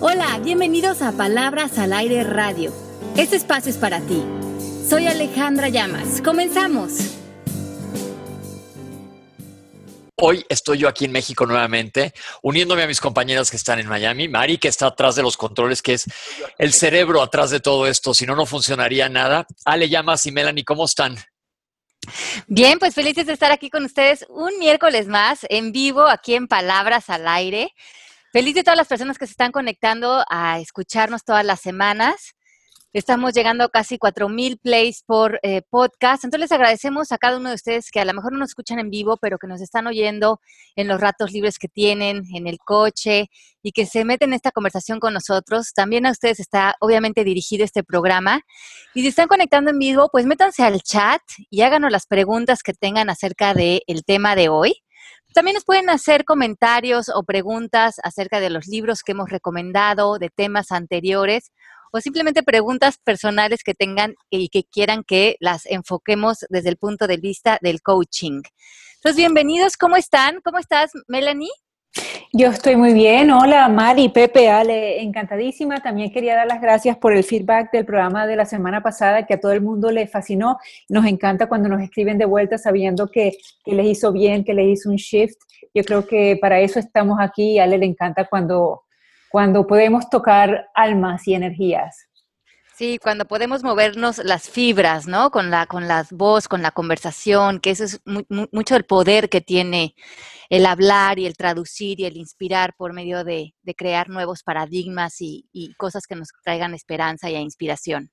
[0.00, 2.72] Hola, bienvenidos a Palabras al Aire Radio.
[3.16, 4.22] Este espacio es para ti.
[4.88, 6.22] Soy Alejandra Llamas.
[6.22, 6.92] Comenzamos.
[10.14, 14.28] Hoy estoy yo aquí en México nuevamente, uniéndome a mis compañeras que están en Miami.
[14.28, 16.04] Mari, que está atrás de los controles, que es
[16.58, 18.14] el cerebro atrás de todo esto.
[18.14, 19.48] Si no, no funcionaría nada.
[19.64, 21.16] Ale Llamas y Melanie, ¿cómo están?
[22.46, 26.46] Bien, pues felices de estar aquí con ustedes un miércoles más en vivo, aquí en
[26.46, 27.74] Palabras al Aire.
[28.30, 32.34] Feliz de todas las personas que se están conectando a escucharnos todas las semanas.
[32.92, 36.24] Estamos llegando a casi 4.000 plays por eh, podcast.
[36.24, 38.80] Entonces les agradecemos a cada uno de ustedes que a lo mejor no nos escuchan
[38.80, 40.40] en vivo, pero que nos están oyendo
[40.76, 43.30] en los ratos libres que tienen, en el coche
[43.62, 45.72] y que se meten en esta conversación con nosotros.
[45.72, 48.42] También a ustedes está obviamente dirigido este programa.
[48.94, 52.74] Y si están conectando en vivo, pues métanse al chat y háganos las preguntas que
[52.74, 54.82] tengan acerca del tema de hoy.
[55.38, 60.30] También nos pueden hacer comentarios o preguntas acerca de los libros que hemos recomendado, de
[60.30, 61.52] temas anteriores
[61.92, 67.06] o simplemente preguntas personales que tengan y que quieran que las enfoquemos desde el punto
[67.06, 68.42] de vista del coaching.
[68.96, 70.40] Entonces, bienvenidos, ¿cómo están?
[70.42, 71.52] ¿Cómo estás, Melanie?
[72.32, 73.30] Yo estoy muy bien.
[73.30, 75.80] Hola, Mari, Pepe, Ale, encantadísima.
[75.80, 79.32] También quería dar las gracias por el feedback del programa de la semana pasada, que
[79.32, 80.58] a todo el mundo le fascinó.
[80.90, 83.32] Nos encanta cuando nos escriben de vuelta sabiendo que,
[83.64, 85.38] les hizo bien, que les hizo un shift.
[85.72, 87.58] Yo creo que para eso estamos aquí.
[87.58, 88.82] Ale le encanta cuando
[89.30, 92.07] cuando podemos tocar almas y energías.
[92.78, 95.32] Sí, cuando podemos movernos las fibras, ¿no?
[95.32, 98.00] Con la, con la voz, con la conversación, que eso es
[98.52, 99.96] mucho el poder que tiene
[100.48, 105.48] el hablar y el traducir y el inspirar por medio de, crear nuevos paradigmas y,
[105.52, 108.12] y, cosas que nos traigan esperanza y inspiración.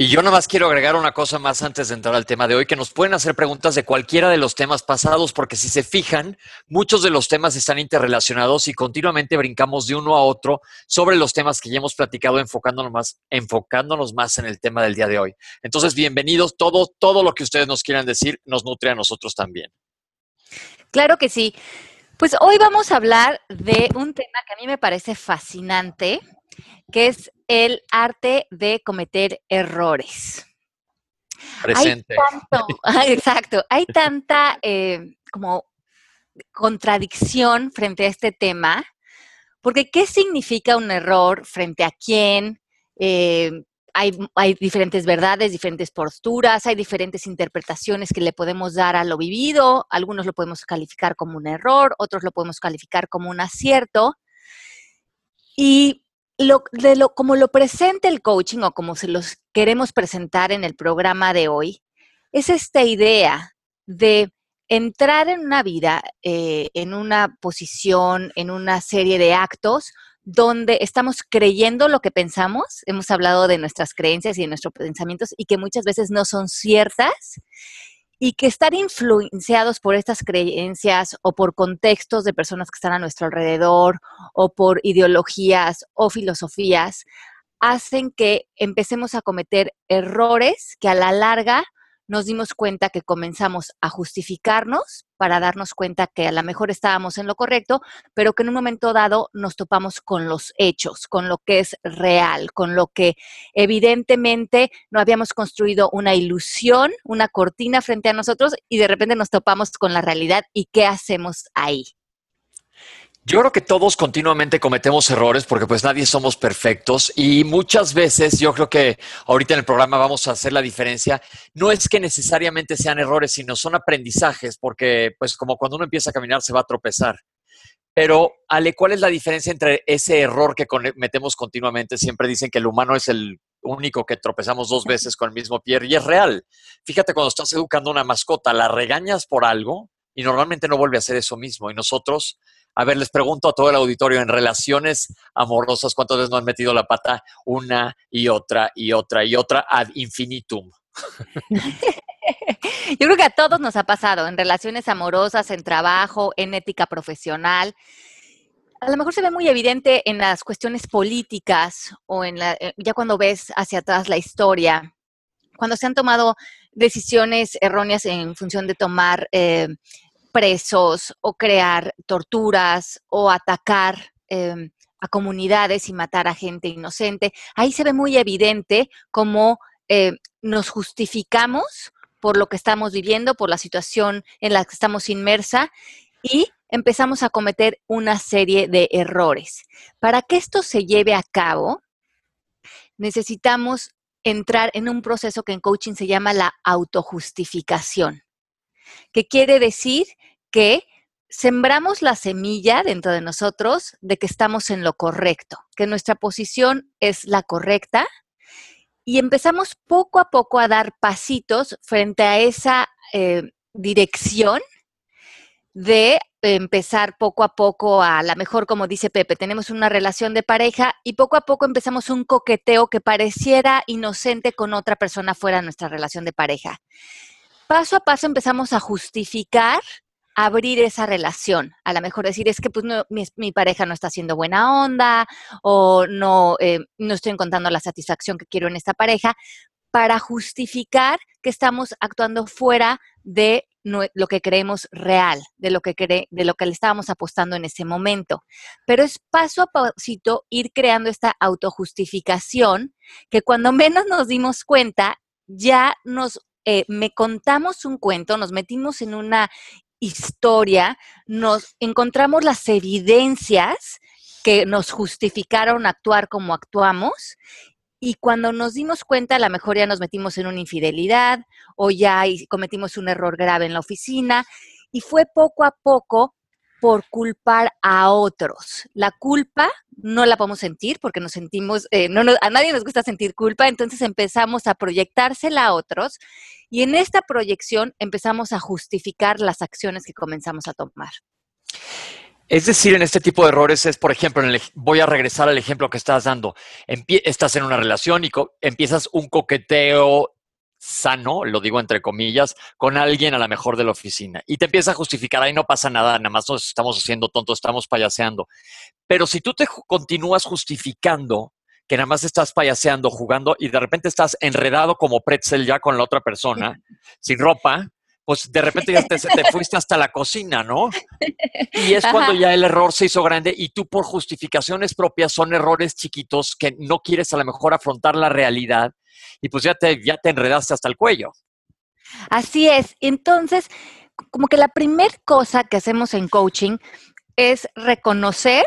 [0.00, 2.54] Y yo nada más quiero agregar una cosa más antes de entrar al tema de
[2.54, 5.82] hoy, que nos pueden hacer preguntas de cualquiera de los temas pasados, porque si se
[5.82, 11.16] fijan, muchos de los temas están interrelacionados y continuamente brincamos de uno a otro sobre
[11.16, 15.08] los temas que ya hemos platicado, enfocándonos más, enfocándonos más en el tema del día
[15.08, 15.34] de hoy.
[15.62, 19.72] Entonces, bienvenidos, todo, todo lo que ustedes nos quieran decir nos nutre a nosotros también.
[20.92, 21.54] Claro que sí.
[22.18, 26.18] Pues hoy vamos a hablar de un tema que a mí me parece fascinante,
[26.90, 30.44] que es el arte de cometer errores.
[31.62, 32.16] Presente.
[32.18, 32.66] Hay tanto,
[33.06, 35.66] exacto, hay tanta eh, como
[36.50, 38.84] contradicción frente a este tema,
[39.60, 42.60] porque ¿qué significa un error frente a quién?
[42.96, 43.62] Eh,
[44.34, 49.86] hay, diferentes verdades, diferentes posturas, hay diferentes interpretaciones que le podemos dar a lo vivido,
[49.90, 54.14] algunos lo podemos calificar como un error, otros lo podemos calificar como un acierto.
[55.56, 56.04] Y
[56.38, 56.62] lo,
[57.14, 61.48] como lo presenta el coaching o como se los queremos presentar en el programa de
[61.48, 61.82] hoy,
[62.30, 63.56] es esta idea
[63.86, 64.32] de
[64.68, 69.92] entrar en una vida, eh, en una posición, en una serie de actos
[70.30, 75.34] donde estamos creyendo lo que pensamos, hemos hablado de nuestras creencias y de nuestros pensamientos
[75.38, 77.40] y que muchas veces no son ciertas
[78.18, 82.98] y que estar influenciados por estas creencias o por contextos de personas que están a
[82.98, 84.00] nuestro alrededor
[84.34, 87.04] o por ideologías o filosofías
[87.58, 91.64] hacen que empecemos a cometer errores que a la larga
[92.08, 97.18] nos dimos cuenta que comenzamos a justificarnos para darnos cuenta que a lo mejor estábamos
[97.18, 97.82] en lo correcto,
[98.14, 101.76] pero que en un momento dado nos topamos con los hechos, con lo que es
[101.82, 103.14] real, con lo que
[103.52, 109.30] evidentemente no habíamos construido una ilusión, una cortina frente a nosotros y de repente nos
[109.30, 111.97] topamos con la realidad y qué hacemos ahí.
[113.28, 118.40] Yo creo que todos continuamente cometemos errores porque pues nadie somos perfectos y muchas veces
[118.40, 121.20] yo creo que ahorita en el programa vamos a hacer la diferencia.
[121.52, 126.08] No es que necesariamente sean errores, sino son aprendizajes porque pues como cuando uno empieza
[126.08, 127.20] a caminar se va a tropezar.
[127.92, 131.98] Pero Ale, ¿cuál es la diferencia entre ese error que cometemos continuamente?
[131.98, 135.60] Siempre dicen que el humano es el único que tropezamos dos veces con el mismo
[135.60, 136.46] pie y es real.
[136.82, 141.00] Fíjate cuando estás educando una mascota, la regañas por algo y normalmente no vuelve a
[141.00, 142.38] hacer eso mismo y nosotros
[142.78, 146.44] a ver, les pregunto a todo el auditorio, en relaciones amorosas, ¿cuántas veces nos han
[146.44, 150.70] metido la pata una y otra y otra y otra ad infinitum?
[152.90, 156.86] Yo creo que a todos nos ha pasado, en relaciones amorosas, en trabajo, en ética
[156.86, 157.74] profesional.
[158.80, 162.74] A lo mejor se ve muy evidente en las cuestiones políticas o en la, eh,
[162.76, 164.94] ya cuando ves hacia atrás la historia,
[165.56, 166.36] cuando se han tomado
[166.70, 169.66] decisiones erróneas en función de tomar eh,
[170.38, 174.70] presos o crear torturas o atacar em,
[175.00, 177.32] a comunidades y matar a gente inocente.
[177.56, 179.58] Ahí se ve muy evidente cómo
[179.88, 185.08] eh, nos justificamos por lo que estamos viviendo, por la situación en la que estamos
[185.08, 185.72] inmersa
[186.22, 189.64] y empezamos a cometer una serie de errores.
[189.98, 191.82] Para que esto se lleve a cabo,
[192.96, 193.90] necesitamos
[194.22, 198.22] entrar en un proceso que en coaching se llama la autojustificación,
[199.12, 200.06] que quiere decir
[200.50, 200.84] que
[201.28, 206.92] sembramos la semilla dentro de nosotros de que estamos en lo correcto, que nuestra posición
[207.00, 208.06] es la correcta
[209.04, 213.42] y empezamos poco a poco a dar pasitos frente a esa eh,
[213.74, 214.60] dirección
[215.74, 220.42] de empezar poco a poco a la mejor, como dice Pepe, tenemos una relación de
[220.42, 225.58] pareja y poco a poco empezamos un coqueteo que pareciera inocente con otra persona fuera
[225.58, 226.78] de nuestra relación de pareja.
[227.66, 229.80] Paso a paso empezamos a justificar
[230.40, 231.72] abrir esa relación.
[231.82, 235.26] A lo mejor decir, es que pues, mi, pareja no está haciendo buena onda
[235.64, 239.34] o no, eh, no estoy encontrando la satisfacción que quiero en esta pareja,
[239.90, 245.94] para justificar que estamos actuando fuera de lo que creemos real, de lo que,
[246.30, 248.44] de lo que le estábamos apostando en ese momento.
[248.86, 252.94] Pero es paso a pasito ir creando esta autojustificación
[253.28, 255.16] que cuando menos nos dimos cuenta,
[255.48, 256.38] ya nos
[256.70, 259.48] eh, me contamos un cuento, nos metimos en una
[260.00, 263.98] historia, nos encontramos las evidencias
[264.44, 267.36] que nos justificaron actuar como actuamos
[268.00, 271.40] y cuando nos dimos cuenta, a lo mejor ya nos metimos en una infidelidad
[271.76, 274.46] o ya cometimos un error grave en la oficina
[274.92, 276.34] y fue poco a poco
[276.80, 278.88] por culpar a otros.
[278.94, 283.02] La culpa no la podemos sentir porque nos sentimos, eh, no, a nadie nos gusta
[283.02, 286.18] sentir culpa, entonces empezamos a proyectársela a otros
[286.70, 291.10] y en esta proyección empezamos a justificar las acciones que comenzamos a tomar.
[292.48, 294.42] Es decir, en este tipo de errores es, por ejemplo,
[294.74, 296.54] voy a regresar al ejemplo que estás dando.
[296.86, 298.30] estás en una relación y
[298.62, 300.37] empiezas un coqueteo
[300.78, 304.42] sano, lo digo entre comillas, con alguien a la mejor de la oficina.
[304.46, 307.58] Y te empiezas a justificar, ahí no pasa nada, nada más nos estamos haciendo tontos,
[307.58, 308.46] estamos payaseando.
[309.06, 311.52] Pero si tú te continúas justificando
[311.88, 315.96] que nada más estás payaseando, jugando y de repente estás enredado como pretzel ya con
[315.96, 316.78] la otra persona,
[317.18, 317.88] sin ropa,
[318.24, 319.18] pues de repente ya te,
[319.50, 320.90] fuiste hasta la cocina, ¿no?
[321.72, 325.54] Y es cuando ya el error se hizo grande y tú por justificaciones propias son
[325.54, 328.92] errores chiquitos que no quieres a lo mejor afrontar la realidad
[329.40, 331.32] y pues ya te, ya te enredaste hasta el cuello.
[332.30, 332.94] Así es.
[333.00, 333.68] Entonces,
[334.30, 336.78] como que la primera cosa que hacemos en coaching
[337.36, 338.66] es reconocer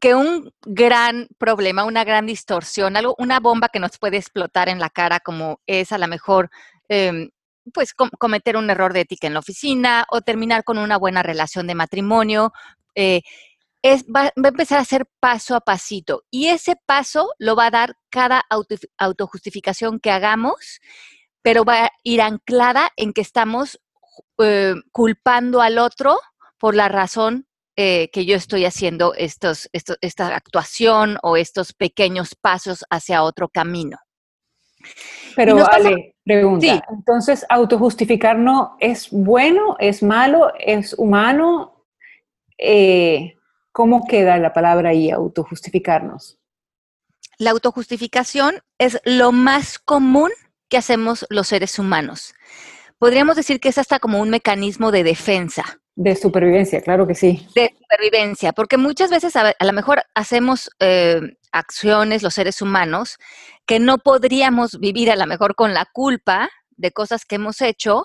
[0.00, 4.78] que un gran problema, una gran distorsión, algo, una bomba que nos puede explotar en
[4.78, 6.50] la cara, como es a lo mejor
[6.88, 7.30] em,
[7.72, 11.66] pues cometer un error de ética en la oficina o terminar con una buena relación
[11.66, 12.52] de matrimonio.
[12.94, 13.22] Eh,
[13.82, 17.70] es, va, a empezar a hacer paso a pasito y ese paso lo va a
[17.70, 18.42] dar cada
[18.98, 20.80] autojustificación que hagamos,
[21.42, 23.80] pero va a ir anclada en que estamos
[24.38, 26.18] eh, culpando al otro
[26.58, 27.46] por la razón
[27.76, 33.98] eh, que yo estoy haciendo estos, esta actuación o estos pequeños pasos hacia otro camino.
[35.34, 41.86] Pero vale, pregunta, entonces, ¿autojustificarnos es bueno, es malo, es humano?
[42.58, 43.36] Eh,
[43.72, 46.38] ¿Cómo queda la palabra ahí, autojustificarnos?
[47.38, 50.30] La autojustificación es lo más común
[50.68, 52.34] que hacemos los seres humanos.
[52.98, 55.80] Podríamos decir que es hasta como un mecanismo de defensa.
[55.94, 57.46] De supervivencia, claro que sí.
[57.54, 61.20] De supervivencia, porque muchas veces a, lo mejor hacemos eh,
[61.50, 63.18] acciones los seres humanos
[63.66, 68.04] que no podríamos vivir a lo mejor con la culpa de cosas que hemos hecho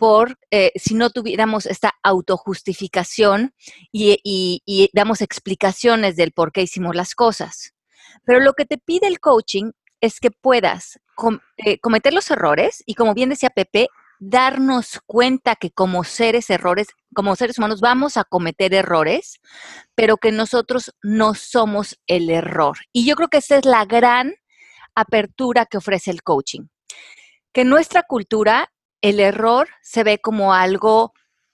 [0.00, 3.52] por eh, si no tuviéramos esta autojustificación
[3.92, 7.74] y, damos explicaciones del por qué hicimos las cosas.
[8.24, 10.98] Pero lo que te pide el coaching es que puedas
[11.58, 13.88] eh, cometer los errores y como bien decía Pepe,
[14.18, 19.38] darnos cuenta que como seres errores, como seres humanos vamos a cometer errores,
[19.94, 22.78] pero que nosotros no somos el error.
[22.90, 24.32] Y yo creo que esa es la gran
[24.94, 26.68] apertura que ofrece el coaching.
[27.52, 31.12] Que nuestra cultura el error se ve como algo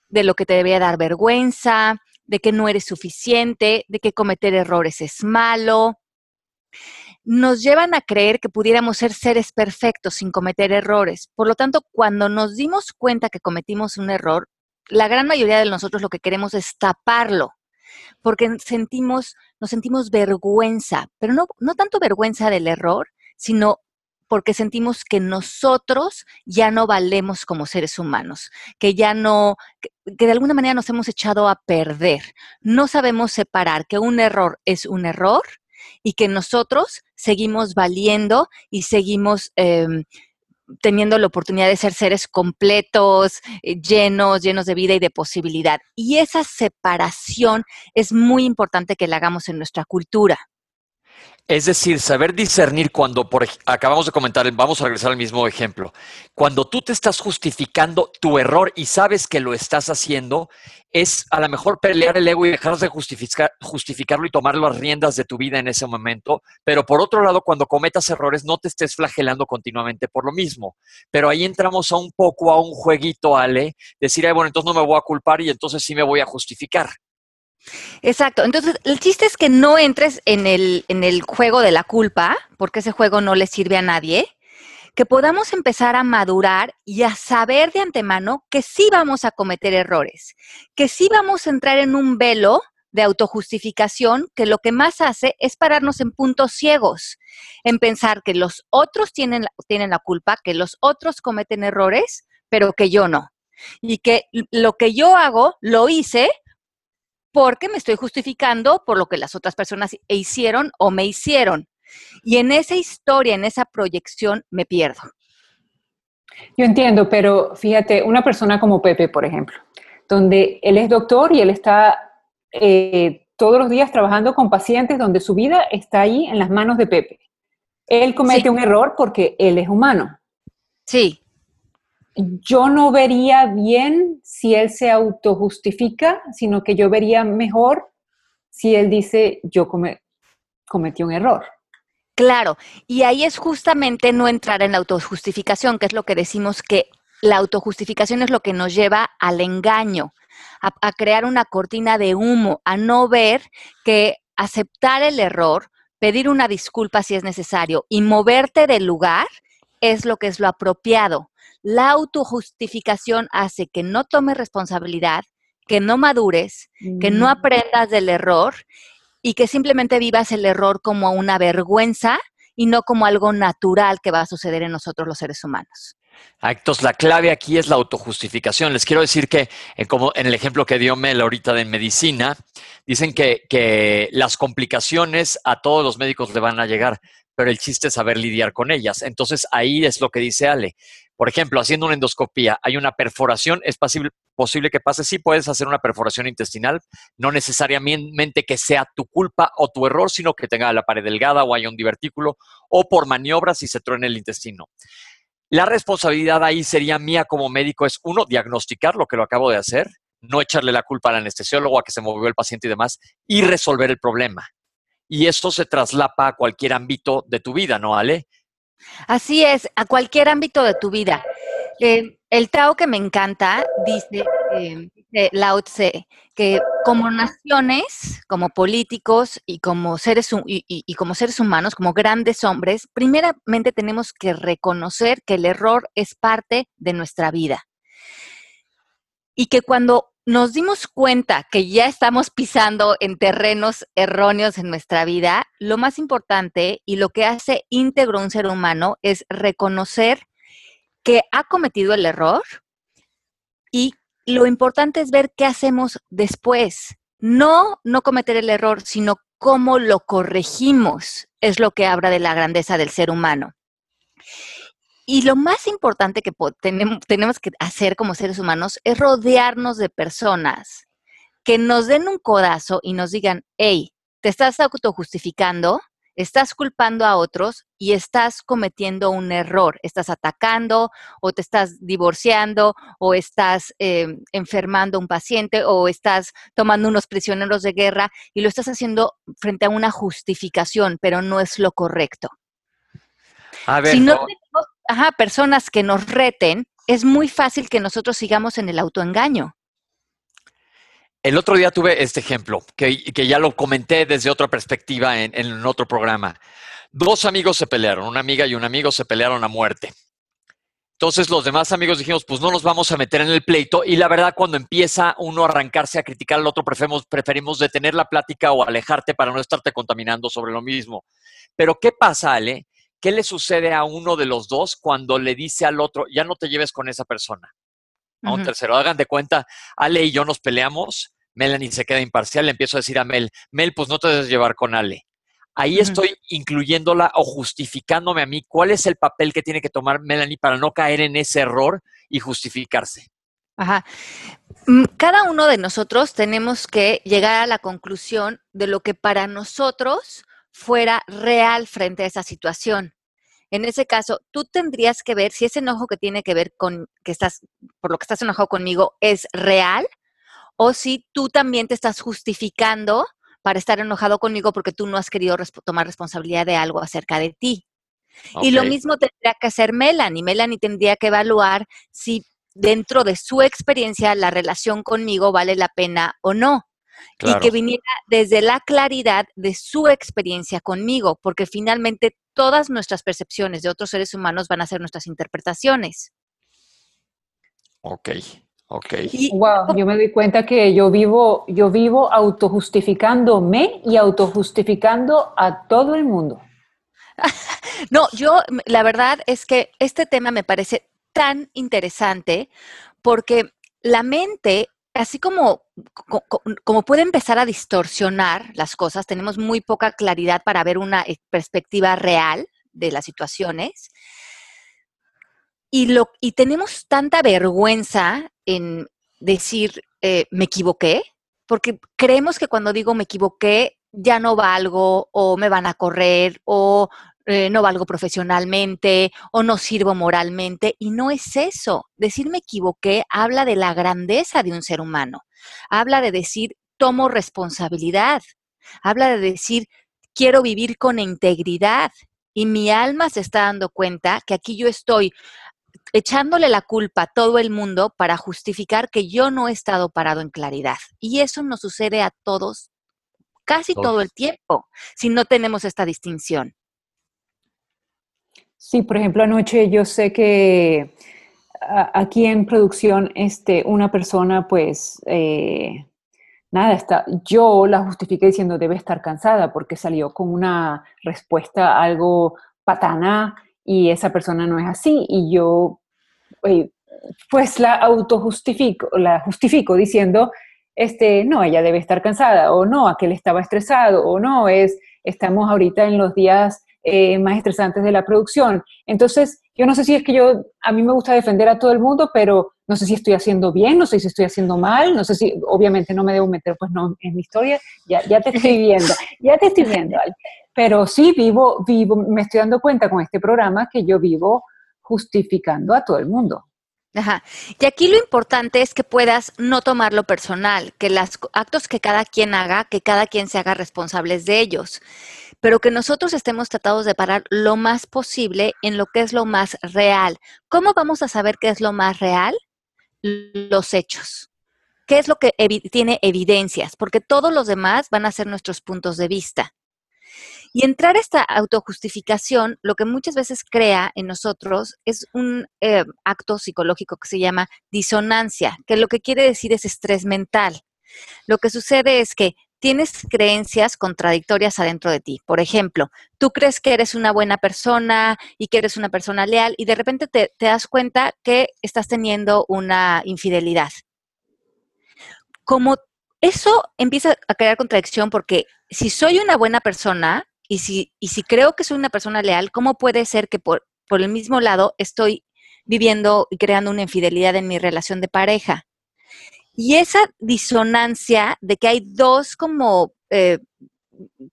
[0.09, 4.53] de lo que te debería dar vergüenza, de que no eres suficiente, de que cometer
[4.53, 5.97] errores es malo
[7.29, 11.29] nos llevan a creer que pudiéramos ser seres perfectos sin cometer errores.
[11.35, 14.47] Por lo tanto, cuando nos dimos cuenta que cometimos un error,
[14.87, 17.51] la gran mayoría de nosotros lo que queremos es taparlo,
[18.21, 23.81] porque sentimos, nos sentimos vergüenza, pero no, no tanto vergüenza del error, sino
[24.27, 29.89] porque sentimos que nosotros ya no valemos como seres humanos, que ya no, que,
[30.25, 32.21] de alguna manera nos hemos echado a perder.
[32.61, 35.43] No sabemos separar que un error es un error
[36.03, 40.03] y que nosotros seguimos valiendo y seguimos em,
[40.81, 45.79] teniendo la oportunidad de ser seres completos, eh, llenos, llenos de vida y de posibilidad.
[45.95, 50.37] Y esa separación es muy importante que la hagamos en nuestra cultura.
[51.49, 55.93] Es decir, saber discernir cuando, por, acabamos de comentar, vamos a regresar al mismo ejemplo,
[56.35, 60.49] cuando tú te estás justificando tu error y sabes que lo estás haciendo,
[60.91, 64.77] es a lo mejor pelear el ego y dejar de justificar, justificarlo y tomar las
[64.77, 66.43] riendas de tu vida en ese momento.
[66.65, 70.75] Pero por otro lado, cuando cometas errores, no te estés flagelando continuamente por lo mismo.
[71.11, 74.85] Pero ahí entramos a un poco a un jueguito, Ale, decir, bueno, entonces no me
[74.85, 76.89] voy a culpar y entonces sí me voy a justificar.
[78.01, 78.43] Exacto.
[78.43, 82.37] Entonces, el chiste es que no entres en el, en el juego de la culpa,
[82.57, 84.27] porque ese juego no le sirve a nadie,
[84.95, 89.73] que podamos empezar a madurar y a saber de antemano que sí vamos a cometer
[89.73, 90.35] errores,
[90.75, 95.35] que sí vamos a entrar en un velo de autojustificación que lo que más hace
[95.37, 97.19] es pararnos en puntos ciegos,
[97.63, 102.73] en pensar que los otros tienen, tienen la culpa, que los otros cometen errores, pero
[102.73, 103.29] que yo no.
[103.81, 106.29] Y que lo que yo hago, lo hice
[107.37, 111.67] porque me estoy justificando por lo que las otras personas hicieron o me hicieron.
[112.23, 115.01] Y en esa historia, en esa proyección, me pierdo.
[116.57, 119.55] Yo entiendo, pero fíjate, una persona como Pepe, por ejemplo,
[120.09, 122.11] donde él es doctor y él está
[122.51, 126.75] eh, todos los días trabajando con pacientes donde su vida está ahí en las manos
[126.75, 127.19] de Pepe.
[127.85, 130.17] Él comete un error porque él es humano.
[130.87, 131.21] Sí
[132.17, 137.91] yo no vería bien si él se autojustifica, sino que yo vería mejor
[138.49, 139.67] si él dice, yo
[140.67, 141.45] cometí un error.
[142.15, 142.57] Claro,
[142.87, 146.89] y ahí es justamente no entrar en la autojustificación, que es lo que decimos que
[147.21, 150.13] la autojustificación es lo que nos lleva al engaño,
[150.59, 153.43] a, a crear una cortina de humo, a no ver
[153.85, 155.69] que aceptar el error,
[155.99, 159.27] pedir una disculpa si es necesario y moverte del lugar
[159.81, 161.29] es lo que es lo apropiado.
[161.69, 165.25] La autojustificación hace que no tomes responsabilidad,
[165.67, 166.69] que no madures,
[167.01, 167.27] que no mm.
[167.27, 168.55] aprendas del error
[169.21, 172.19] y que simplemente vivas el error como una vergüenza
[172.55, 175.97] y no como algo natural que va a suceder en nosotros los seres humanos.
[176.39, 178.71] Actos, la clave aquí es la autojustificación.
[178.71, 182.37] Les quiero decir que, eh, como en el ejemplo que dio Mel ahorita de medicina,
[182.85, 187.01] dicen que, que las complicaciones a todos los médicos le van a llegar,
[187.37, 189.03] pero el chiste es saber lidiar con ellas.
[189.03, 190.75] Entonces ahí es lo que dice Ale.
[191.15, 195.47] Por ejemplo, haciendo una endoscopía, hay una perforación, es posible, posible que pase, sí puedes
[195.47, 196.79] hacer una perforación intestinal,
[197.15, 201.43] no necesariamente que sea tu culpa o tu error, sino que tenga la pared delgada
[201.43, 202.37] o haya un divertículo
[202.69, 204.65] o por maniobras y se truene el intestino.
[205.51, 209.57] La responsabilidad ahí sería mía como médico es, uno, diagnosticar lo que lo acabo de
[209.57, 209.87] hacer,
[210.21, 213.43] no echarle la culpa al anestesiólogo a que se movió el paciente y demás, y
[213.43, 214.47] resolver el problema
[215.07, 218.27] y esto se traslapa a cualquier ámbito de tu vida, ¿no, Ale?
[219.07, 221.23] Así es, a cualquier ámbito de tu vida.
[221.79, 229.41] Eh, el Tao que me encanta dice, eh, Lao Tse, que como naciones, como políticos
[229.45, 235.35] y como, seres, y como seres humanos, como grandes hombres, primeramente tenemos que reconocer que
[235.35, 237.63] el error es parte de nuestra vida.
[239.35, 245.05] Y que cuando nos dimos cuenta que ya estamos pisando en terrenos erróneos en nuestra
[245.05, 250.23] vida, lo más importante y lo que hace íntegro un ser humano es reconocer
[251.01, 252.43] que ha cometido el error
[253.71, 253.93] y
[254.25, 256.97] lo importante es ver qué hacemos después.
[257.19, 262.33] No, no cometer el error, sino cómo lo corregimos, es lo que habla de la
[262.33, 263.53] grandeza del ser humano.
[265.09, 270.85] Y lo más importante que tenemos, que hacer como seres humanos es rodearnos de personas
[271.45, 275.79] que nos den un codazo y nos digan, hey, te estás autojustificando,
[276.17, 279.79] estás culpando a otros y estás cometiendo un error.
[279.81, 286.33] Estás atacando o te estás divorciando o estás em, enfermando a un paciente o estás
[286.53, 291.39] tomando unos prisioneros de guerra y lo estás haciendo frente a una justificación, pero no
[291.39, 292.27] es lo correcto.
[293.65, 294.25] A ver, no,
[294.87, 299.55] ajá, personas que nos reten, es muy fácil que nosotros sigamos en el autoengaño.
[301.21, 305.65] El otro día tuve este ejemplo, que, ya lo comenté desde otra perspectiva en, en
[305.65, 306.39] otro programa.
[306.91, 309.93] Dos amigos se pelearon, una amiga y un amigo se pelearon a muerte.
[310.99, 313.97] Entonces los demás amigos dijimos, pues no nos vamos a meter en el pleito y
[313.97, 318.05] la verdad cuando empieza uno a arrancarse a criticar al otro, preferimos, preferimos detener la
[318.05, 321.05] plática o alejarte para no estarte contaminando sobre lo mismo.
[321.55, 322.66] Pero ¿qué pasa, Ale?
[322.99, 326.35] ¿Qué le sucede a uno de los dos cuando le dice al otro, ya no
[326.35, 327.53] te lleves con esa persona?
[328.23, 332.45] A un tercero, hagan de cuenta, Ale y yo nos peleamos, Melanie se queda imparcial,
[332.45, 335.05] le empiezo a decir a Mel, Mel, pues no te debes llevar con Ale.
[335.53, 340.01] ahí estoy incluyéndola o justificándome a mí cuál es el papel que tiene que tomar
[340.01, 343.07] Melanie para no caer en ese error y justificarse.
[343.55, 343.85] Ajá.
[344.67, 349.27] Mm, cada uno de nosotros tenemos que llegar a la conclusión de lo que para
[349.27, 350.25] nosotros
[350.57, 352.93] fuera real frente a esa situación.
[353.51, 356.87] En ese caso, tú tendrías que ver si ese enojo que tiene que ver con
[357.03, 357.41] que estás,
[357.79, 359.87] por lo que estás enojado conmigo, es real
[360.57, 363.05] o si tú también te estás justificando
[363.43, 367.35] para estar enojado conmigo porque tú no has querido tomar responsabilidad de algo acerca de
[367.39, 367.67] ti.
[368.41, 370.23] Y lo mismo tendría que hacer Melanie.
[370.23, 376.15] Melanie tendría que evaluar si dentro de su experiencia la relación conmigo vale la pena
[376.21, 376.63] o no.
[377.19, 383.61] Y que viniera desde la claridad de su experiencia conmigo, porque finalmente todas nuestras percepciones
[383.61, 386.13] de otros seres humanos van a ser nuestras interpretaciones.
[387.81, 388.09] Ok.
[388.69, 388.95] Ok.
[389.31, 395.95] wow, yo me doy cuenta que yo vivo, yo vivo autojustificándome y autojustificando a todo
[395.95, 396.41] el mundo.
[397.91, 402.49] no, yo la verdad es que este tema me parece tan interesante
[403.01, 405.63] porque la mente, así como,
[406.63, 411.17] como puede empezar a distorsionar las cosas, tenemos muy poca claridad para ver una eh,
[411.29, 413.89] perspectiva real de las situaciones.
[415.69, 418.87] Y, lo, y tenemos tanta vergüenza en
[419.19, 421.03] decir eh, me equivoqué,
[421.45, 426.41] porque creemos que cuando digo me equivoqué ya no valgo o me van a correr
[426.45, 426.89] o
[427.29, 430.75] eh, no valgo profesionalmente o no sirvo moralmente.
[430.79, 431.89] Y no es eso.
[431.97, 435.19] Decir me equivoqué habla de la grandeza de un ser humano.
[435.69, 438.21] Habla de decir tomo responsabilidad.
[438.81, 439.67] Habla de decir
[440.15, 441.91] quiero vivir con integridad.
[442.33, 445.11] Y mi alma se está dando cuenta que aquí yo estoy
[445.91, 450.21] echándole la culpa a todo el mundo para justificar que yo no he estado parado
[450.21, 450.77] en claridad.
[451.01, 452.71] Y eso nos sucede a todos
[453.43, 456.55] casi todo el tiempo si no tenemos esta distinción.
[458.69, 460.93] Sí, por ejemplo, anoche yo sé que
[461.93, 465.01] aquí en producción este, una persona pues...
[465.05, 465.85] Eh,
[466.51, 472.35] nada, está, yo la justifiqué diciendo debe estar cansada porque salió con una respuesta algo
[472.65, 475.05] patana y esa persona no es así.
[475.07, 475.79] Y yo
[476.43, 476.69] eh,
[477.31, 480.33] pues la autojustifico, la justifico diciendo,
[480.75, 485.49] este, no, ella debe estar cansada o no, aquel estaba estresado o no, es, estamos
[485.49, 488.63] ahorita en los días eh, más estresantes de la producción.
[488.85, 491.73] Entonces, yo no sé si es que yo, a mí me gusta defender a todo
[491.73, 494.95] el mundo, pero no sé si estoy haciendo bien, no sé si estoy haciendo mal,
[494.95, 498.21] no sé si, obviamente no me debo meter pues no en mi historia, ya, ya
[498.21, 499.97] te estoy viendo, ya te estoy viendo,
[500.55, 504.45] pero sí vivo, vivo, me estoy dando cuenta con este programa que yo vivo
[504.79, 506.45] justificando a todo el mundo.
[506.93, 507.21] Ajá.
[507.59, 512.05] Y aquí lo importante es que puedas no tomarlo personal, que los actos que cada
[512.05, 514.81] quien haga, que cada quien se haga responsables de ellos,
[515.39, 519.25] pero que nosotros estemos tratados de parar lo más posible en lo que es lo
[519.25, 520.17] más real.
[520.49, 522.35] ¿Cómo vamos a saber qué es lo más real?
[523.01, 524.31] Los hechos.
[524.87, 525.33] ¿Qué es lo que
[525.71, 526.75] tiene evidencias?
[526.75, 529.53] Porque todos los demás van a ser nuestros puntos de vista.
[530.53, 536.39] Y entrar esta autojustificación, lo que muchas veces crea en nosotros es un eh, acto
[536.39, 540.61] psicológico que se llama disonancia, que lo que quiere decir es estrés mental.
[541.27, 545.19] Lo que sucede es que tienes creencias contradictorias adentro de ti.
[545.25, 549.53] Por ejemplo, tú crees que eres una buena persona y que eres una persona leal
[549.57, 553.69] y de repente te, te das cuenta que estás teniendo una infidelidad.
[555.43, 555.77] Como
[556.21, 561.23] eso empieza a crear contradicción porque si soy una buena persona y si, y si
[561.23, 564.73] creo que soy una persona leal, ¿cómo puede ser que por, por el mismo lado
[564.77, 565.23] estoy
[565.65, 568.65] viviendo y creando una infidelidad en mi relación de pareja?
[569.59, 573.39] Y esa disonancia de que hay dos como eh,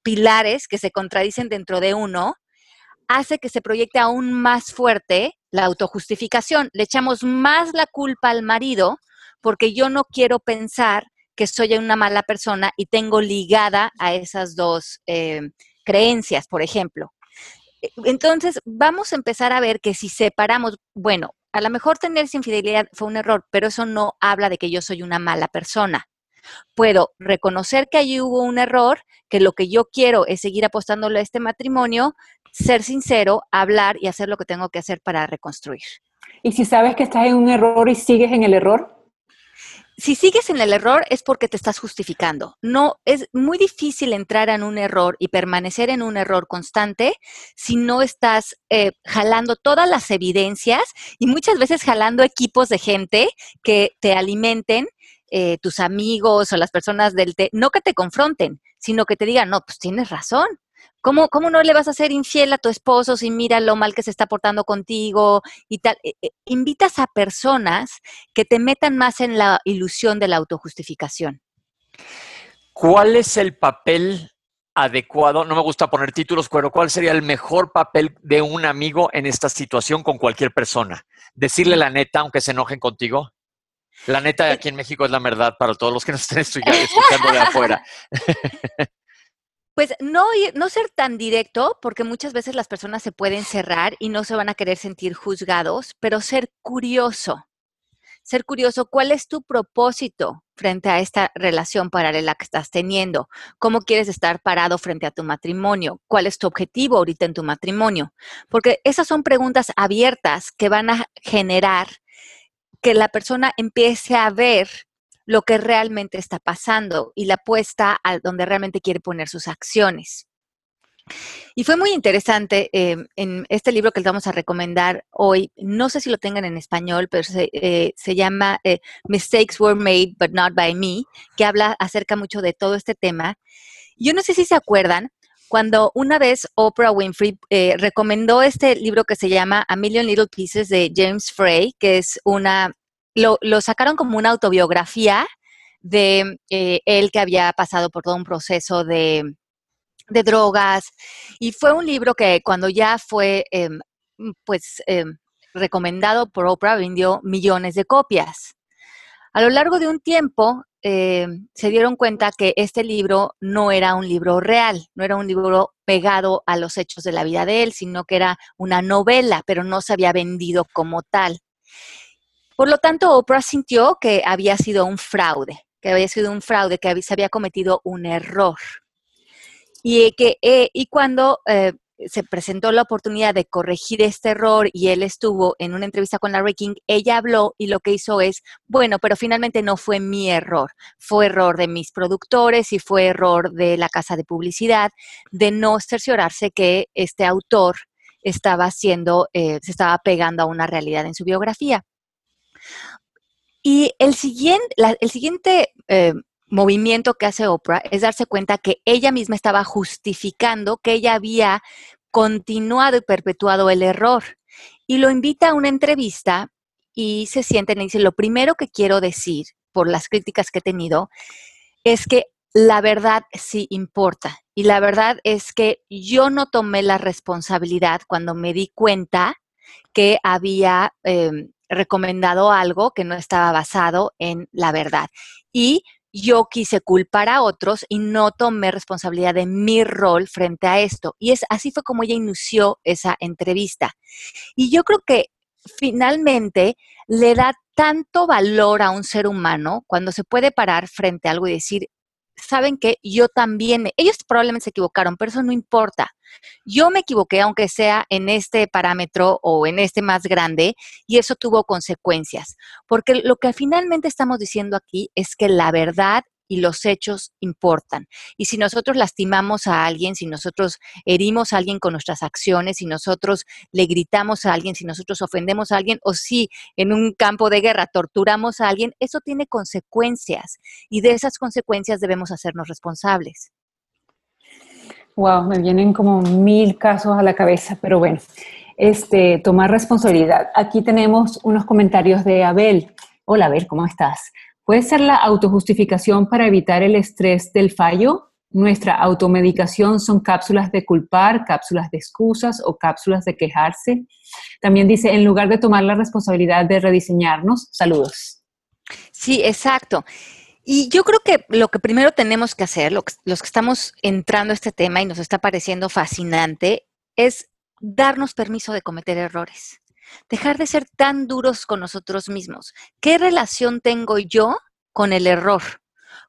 [0.03, 2.35] pilares que se contradicen dentro de uno,
[3.09, 6.69] hace que se proyecte aún más fuerte la autojustificación.
[6.75, 8.99] Le echamos más la culpa al marido
[9.41, 14.55] porque yo no quiero pensar que soy una mala persona y tengo ligada a esas
[14.55, 15.41] dos eh,
[15.87, 17.13] creencias, por ejemplo.
[17.81, 22.25] E, entonces, vamos a empezar a ver que si separamos, bueno, a lo mejor tener
[22.25, 25.47] esa infidelidad fue un error, pero eso no habla de que yo soy una mala
[25.47, 26.09] persona.
[26.75, 31.21] Puedo reconocer que allí hubo un error, que lo que yo quiero es seguir apostándole
[31.21, 32.17] a este matrimonio,
[32.51, 35.85] ser sincero, hablar y hacer lo que tengo que hacer para reconstruir.
[36.43, 39.04] ¿Y si sabes que estás en un error y sigues en el error?
[39.97, 42.57] Si sigues en el error es porque te estás justificando.
[42.63, 47.15] No, es muy difícil entrar en un error y permanecer en un error constante
[47.57, 50.83] si no estás eh, jalando todas las evidencias
[51.19, 53.29] y muchas veces jalando equipos de gente
[53.63, 54.87] que te alimenten,
[55.31, 59.27] eh, tus amigos o las personas del té, no que te confronten, sino que te
[59.27, 60.47] digan, no, pues tienes razón.
[61.05, 63.95] ¿Cómo, ¿Cómo, no le vas a ser infiel a tu esposo si mira lo mal
[63.95, 65.99] que se está portando contigo y tal?
[66.03, 67.99] Eh, eh, invitas a personas
[68.33, 71.43] que te metan más en la ilusión de la autojustificación.
[72.73, 74.33] ¿Cuál es el papel
[74.75, 75.45] adecuado?
[75.45, 79.27] No me gusta poner títulos, pero ¿cuál sería el mejor papel de un amigo en
[79.27, 81.05] esta situación con cualquier persona?
[81.35, 83.31] ¿Decirle la neta aunque se enojen contigo?
[84.07, 86.41] La neta de aquí en México es la verdad para todos los que nos estén
[86.67, 87.85] escuchando de afuera.
[89.75, 94.09] Pues no, no ser tan directo, porque muchas veces las personas se pueden cerrar y
[94.09, 97.47] no se van a querer sentir juzgados, pero ser curioso.
[98.23, 103.29] Ser curioso, ¿cuál es tu propósito frente a esta relación paralela que estás teniendo?
[103.59, 106.01] ¿Cómo quieres estar parado frente a tu matrimonio?
[106.07, 108.15] ¿Cuál es tu objetivo ahorita en tu matrimonio?
[108.49, 111.89] Porque esas son preguntas abiertas que van a generar
[112.81, 114.69] que la persona empiece a ver
[115.27, 120.27] lo que realmente está pasando y la apuesta a donde realmente quiere poner sus acciones.
[121.55, 125.53] Y fue muy interesante em, en este libro que les vamos a recomendar hoy.
[125.57, 130.15] No sé si lo tengan en español, pero se, eh, llama eh, Mistakes Were Made
[130.19, 131.03] But Not By Me,
[131.37, 133.37] que habla acerca mucho de todo este tema.
[133.97, 135.11] Yo no sé si se acuerdan,
[135.49, 140.27] cuando una vez Oprah Winfrey eh, recomendó este libro que se llama A Million Little
[140.27, 142.73] Pieces de James Frey, que es una
[143.15, 145.27] lo, sacaron como una autobiografía
[145.81, 149.35] de eh, él que había pasado por todo un proceso de,
[150.09, 150.87] drogas.
[151.39, 153.81] Y fue un libro que cuando ya fue, em,
[154.45, 155.17] pues, em,
[155.55, 158.55] recomendado por Oprah, vendió millones de copias.
[159.33, 163.95] A lo largo de un tiempo, em, se dieron cuenta que este libro no era
[163.95, 167.63] un libro real, no era un libro pegado a los hechos de la vida de
[167.63, 171.41] él, sino que era una novela, pero no se había vendido como tal.
[172.57, 176.79] Por lo tanto, Oprah sintió que había sido un fraude, que había sido un fraude,
[176.79, 178.59] que se había cometido un error.
[179.83, 181.73] Y, que, eh, y cuando eh,
[182.07, 186.33] se presentó la oportunidad de corregir este error y él estuvo en una entrevista con
[186.33, 190.31] Larry King, ella habló y lo que hizo es, bueno, pero finalmente no fue mi
[190.31, 194.91] error, fue error de mis productores y fue error de la casa de publicidad
[195.31, 197.77] de no cerciorarse que este autor
[198.23, 201.85] estaba haciendo, eh, se estaba pegando a una realidad en su biografía.
[203.63, 206.15] Y el siguiente, eh,
[206.47, 211.63] movimiento que hace Oprah es darse cuenta que ella misma estaba justificando que ella había
[212.11, 214.23] continuado y perpetuado el error.
[214.87, 216.53] Y lo invita a una entrevista
[216.95, 220.63] y se siente y dice, lo primero que quiero decir por las críticas que he
[220.63, 221.09] tenido
[221.83, 224.39] es que la verdad sí importa.
[224.55, 229.35] Y la verdad es que yo no tomé la responsabilidad cuando me di cuenta
[229.93, 235.09] que había em, recomendado algo que no estaba basado en la verdad.
[235.53, 240.81] Y yo quise culpar a otros y no tomé responsabilidad de mi rol frente a
[240.81, 241.17] esto.
[241.19, 243.93] Y es así fue como ella inició esa entrevista.
[244.55, 245.27] Y yo creo que
[245.79, 246.77] finalmente
[247.09, 251.49] le da tanto valor a un ser humano cuando se puede parar frente a algo
[251.49, 251.89] y decir,
[252.37, 256.14] saben que yo también, ellos probablemente se equivocaron, pero eso no importa.
[256.65, 260.75] Yo me equivoqué, aunque sea en este parámetro o en este más grande,
[261.07, 262.57] y eso tuvo consecuencias.
[262.87, 268.07] Porque lo que finalmente estamos diciendo aquí es que la verdad y los hechos importan.
[268.37, 272.87] Y si nosotros lastimamos a alguien, si nosotros herimos a alguien con nuestras acciones, si
[272.87, 277.51] nosotros le gritamos a alguien, si nosotros ofendemos a alguien o si en un campo
[277.51, 283.53] de guerra torturamos a alguien, eso tiene consecuencias y de esas consecuencias debemos hacernos responsables.
[285.17, 288.19] Wow, me vienen como mil casos a la cabeza, pero bueno,
[288.77, 290.49] este, tomar responsabilidad.
[290.57, 292.93] Aquí tenemos unos comentarios de Abel.
[293.25, 294.33] Hola, Abel, ¿cómo estás?
[294.65, 298.33] ¿Puede ser la autojustificación para evitar el estrés del fallo?
[298.51, 304.07] Nuestra automedicación son cápsulas de culpar, cápsulas de excusas o cápsulas de quejarse.
[304.61, 308.43] También dice, en lugar de tomar la responsabilidad de rediseñarnos, saludos.
[309.13, 310.05] Sí, exacto.
[310.65, 314.55] Y yo creo que lo que primero tenemos que hacer, los que estamos entrando a
[314.55, 317.51] este tema y nos está pareciendo fascinante, es
[317.81, 319.81] darnos permiso de cometer errores.
[320.31, 322.73] Dejar de ser tan duros con nosotros mismos.
[323.01, 324.57] ¿Qué relación tengo yo
[324.93, 325.63] con el error?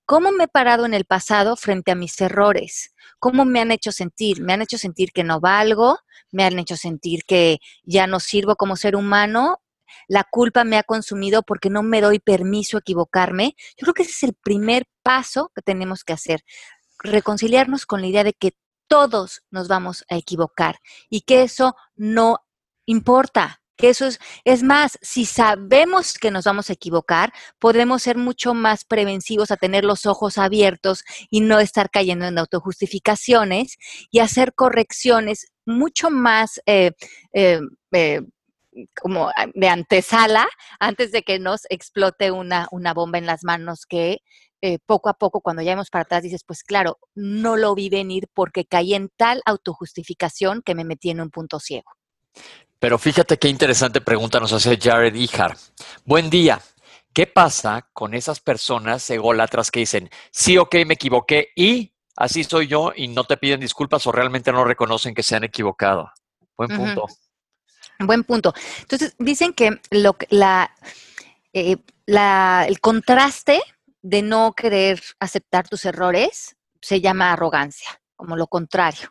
[0.06, 2.94] ¿Cómo me he parado en el pasado frente a mis errores?
[3.20, 4.42] ¿Cómo me han hecho sentir?
[4.42, 6.00] ¿Me han hecho sentir que no valgo?
[6.32, 9.62] ¿Me han hecho sentir que ya no sirvo como ser humano?
[10.08, 13.56] ¿La culpa me ha consumido porque no me doy permiso a equivocarme?
[13.78, 16.42] Yo creo que ese es el primer paso que tenemos que hacer.
[17.00, 18.54] Reconciliarnos con la idea de que
[18.88, 20.78] todos nos vamos a equivocar
[21.10, 22.38] y que eso no
[22.86, 28.18] importa que eso es, es más, si sabemos que nos vamos a equivocar, podemos ser
[28.18, 33.78] mucho más preventivos a tener los ojos abiertos y no estar cayendo en autojustificaciones
[34.12, 36.92] y hacer correcciones mucho más eh,
[37.34, 37.60] eh,
[37.92, 38.22] eh,
[39.00, 40.48] como de antesala
[40.80, 44.20] antes de que nos explote una, una bomba en las manos que
[44.88, 48.28] poco a poco, cuando ya vamos para atrás, dices, pues claro, no lo vi venir
[48.34, 51.92] porque caí en tal autojustificación que me metí en un punto ciego.
[52.80, 55.56] Pero fíjate qué interesante pregunta nos hace Jared Ijar.
[56.04, 56.60] Buen día.
[57.14, 62.68] ¿Qué pasa con esas personas ególatras que dicen, sí, ok, me equivoqué y así soy
[62.68, 66.12] yo y no te piden disculpas o realmente no reconocen que se han equivocado?
[66.58, 67.06] Buen punto.
[68.00, 68.54] Buen punto.
[68.82, 70.72] Entonces, dicen que lo, la,
[71.54, 71.78] eh,
[72.08, 73.62] el contraste
[74.02, 79.10] de no querer aceptar tus errores se llama arrogancia, como lo contrario.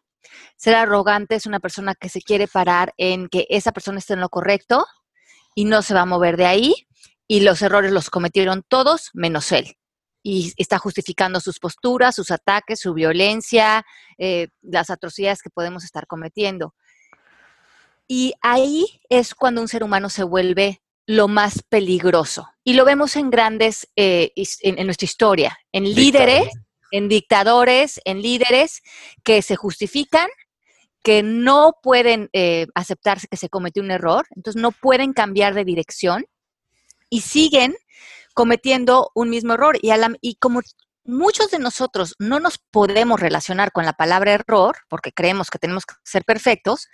[0.57, 4.21] Ser arrogante es una persona que se quiere parar en que esa persona esté en
[4.21, 4.87] lo correcto
[5.55, 6.87] y no se va a mover de ahí
[7.27, 9.75] y los errores los cometieron todos menos él.
[10.23, 13.85] Y está justificando sus posturas, sus ataques, su violencia,
[14.17, 16.75] eh, las atrocidades que podemos estar cometiendo.
[18.17, 22.49] Y ahí es cuando un ser humano se vuelve lo más peligroso.
[22.63, 26.49] Y lo vemos en grandes, eh, en, nuestra historia, en líderes
[26.93, 28.83] en dictadores, en líderes
[29.25, 30.29] que se justifican,
[31.03, 35.65] que no pueden eh, aceptarse que se cometió un error, entonces no pueden cambiar de
[35.65, 36.25] dirección
[37.11, 37.75] y siguen
[38.33, 39.77] cometiendo un mismo error.
[39.83, 40.61] Y, y como
[41.05, 45.87] muchos de nosotros no nos podemos relacionar con la palabra error, porque creemos que tenemos
[45.87, 46.87] que ser perfectos,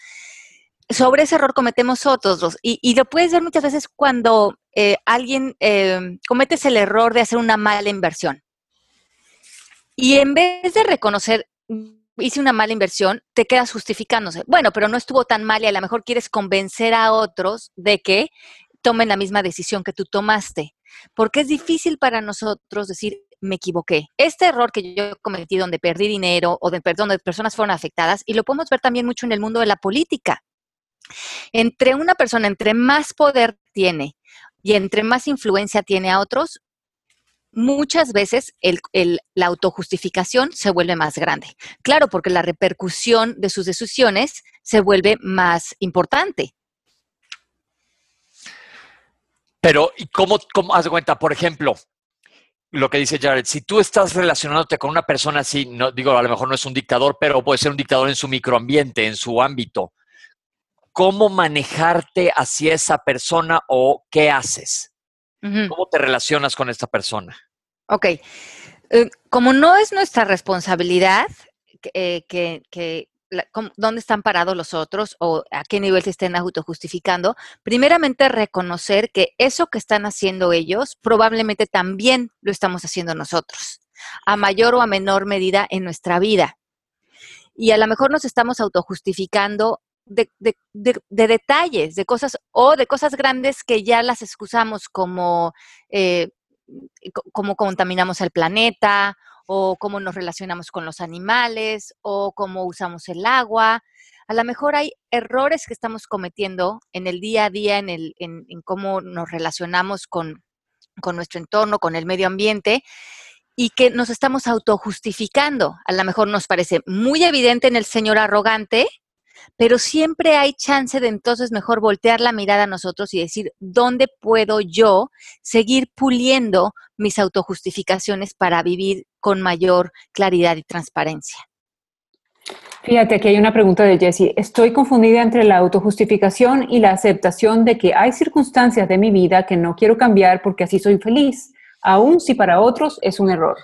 [0.91, 2.57] sobre ese error cometemos otros.
[2.63, 7.39] Y, lo puedes ver muchas veces cuando eh, alguien eh, cometes el error de hacer
[7.39, 8.43] una mala inversión.
[9.97, 11.49] Y en vez de reconocer,
[12.17, 14.43] hice una mala inversión, te quedas justificándose.
[14.47, 18.01] Bueno, pero no estuvo tan mal y a lo mejor quieres convencer a otros de
[18.01, 18.29] que
[18.83, 20.75] tomen la misma decisión que tú tomaste.
[21.15, 24.07] Porque es difícil para nosotros decir, me equivoqué.
[24.17, 28.23] Este error que yo cometí donde perdí dinero o de, perdón, donde personas fueron afectadas,
[28.27, 30.43] y lo podemos ver también mucho en el mundo de la política.
[31.53, 34.17] Entre una persona, entre más poder tiene
[34.63, 36.61] y entre más influencia tiene a otros,
[37.53, 38.55] muchas veces
[39.35, 41.49] la autojustificación se vuelve más grande.
[41.83, 46.55] Claro, porque la repercusión de sus decisiones se vuelve más importante.
[49.61, 51.19] Pero, ¿y cómo, cómo haz de cuenta?
[51.19, 51.75] Por ejemplo,
[52.71, 56.23] lo que dice Jared, si tú estás relacionándote con una persona así, no digo, a
[56.23, 59.17] lo mejor no es un dictador, pero puede ser un dictador en su microambiente, en
[59.17, 59.93] su ámbito.
[60.93, 64.93] ¿Cómo manejarte hacia esa persona o qué haces?
[65.41, 67.37] ¿Cómo te relacionas con esta persona?
[67.89, 68.07] Ok.
[68.91, 71.29] Eh, como no es nuestra responsabilidad
[71.95, 73.09] eh, que,
[73.77, 79.35] dónde están parados los otros o a qué nivel se estén autojustificando, primeramente reconocer que
[79.39, 83.81] eso que están haciendo ellos probablemente también lo estamos haciendo nosotros,
[84.27, 86.59] a mayor o a menor medida en nuestra vida.
[87.55, 93.63] Y a lo mejor nos estamos autojustificando de, detalles, de cosas o de cosas grandes
[93.63, 95.53] que ya las excusamos como
[95.91, 96.29] eh,
[97.33, 103.25] cómo contaminamos el planeta o cómo nos relacionamos con los animales o cómo usamos el
[103.25, 103.83] agua.
[104.29, 108.15] A lo mejor hay errores que estamos cometiendo en el día a día, en, el,
[108.19, 110.45] en, cómo nos relacionamos con,
[111.01, 112.85] con nuestro entorno, con el medio ambiente,
[113.57, 115.77] y que nos estamos autojustificando.
[115.85, 118.89] A lo mejor nos parece muy evidente en el señor arrogante
[119.57, 124.07] pero siempre hay chance de entonces mejor voltear la mirada a nosotros y decir, ¿dónde
[124.21, 125.11] puedo yo
[125.43, 131.39] seguir puliendo mis autojustificaciones para vivir con mayor claridad y transparencia?
[132.83, 134.33] Fíjate, aquí hay una pregunta de Jessie.
[134.37, 139.45] Estoy confundida entre la autojustificación y la aceptación de que hay circunstancias de mi vida
[139.45, 143.59] que no quiero cambiar porque así soy feliz, aun si para otros es un error.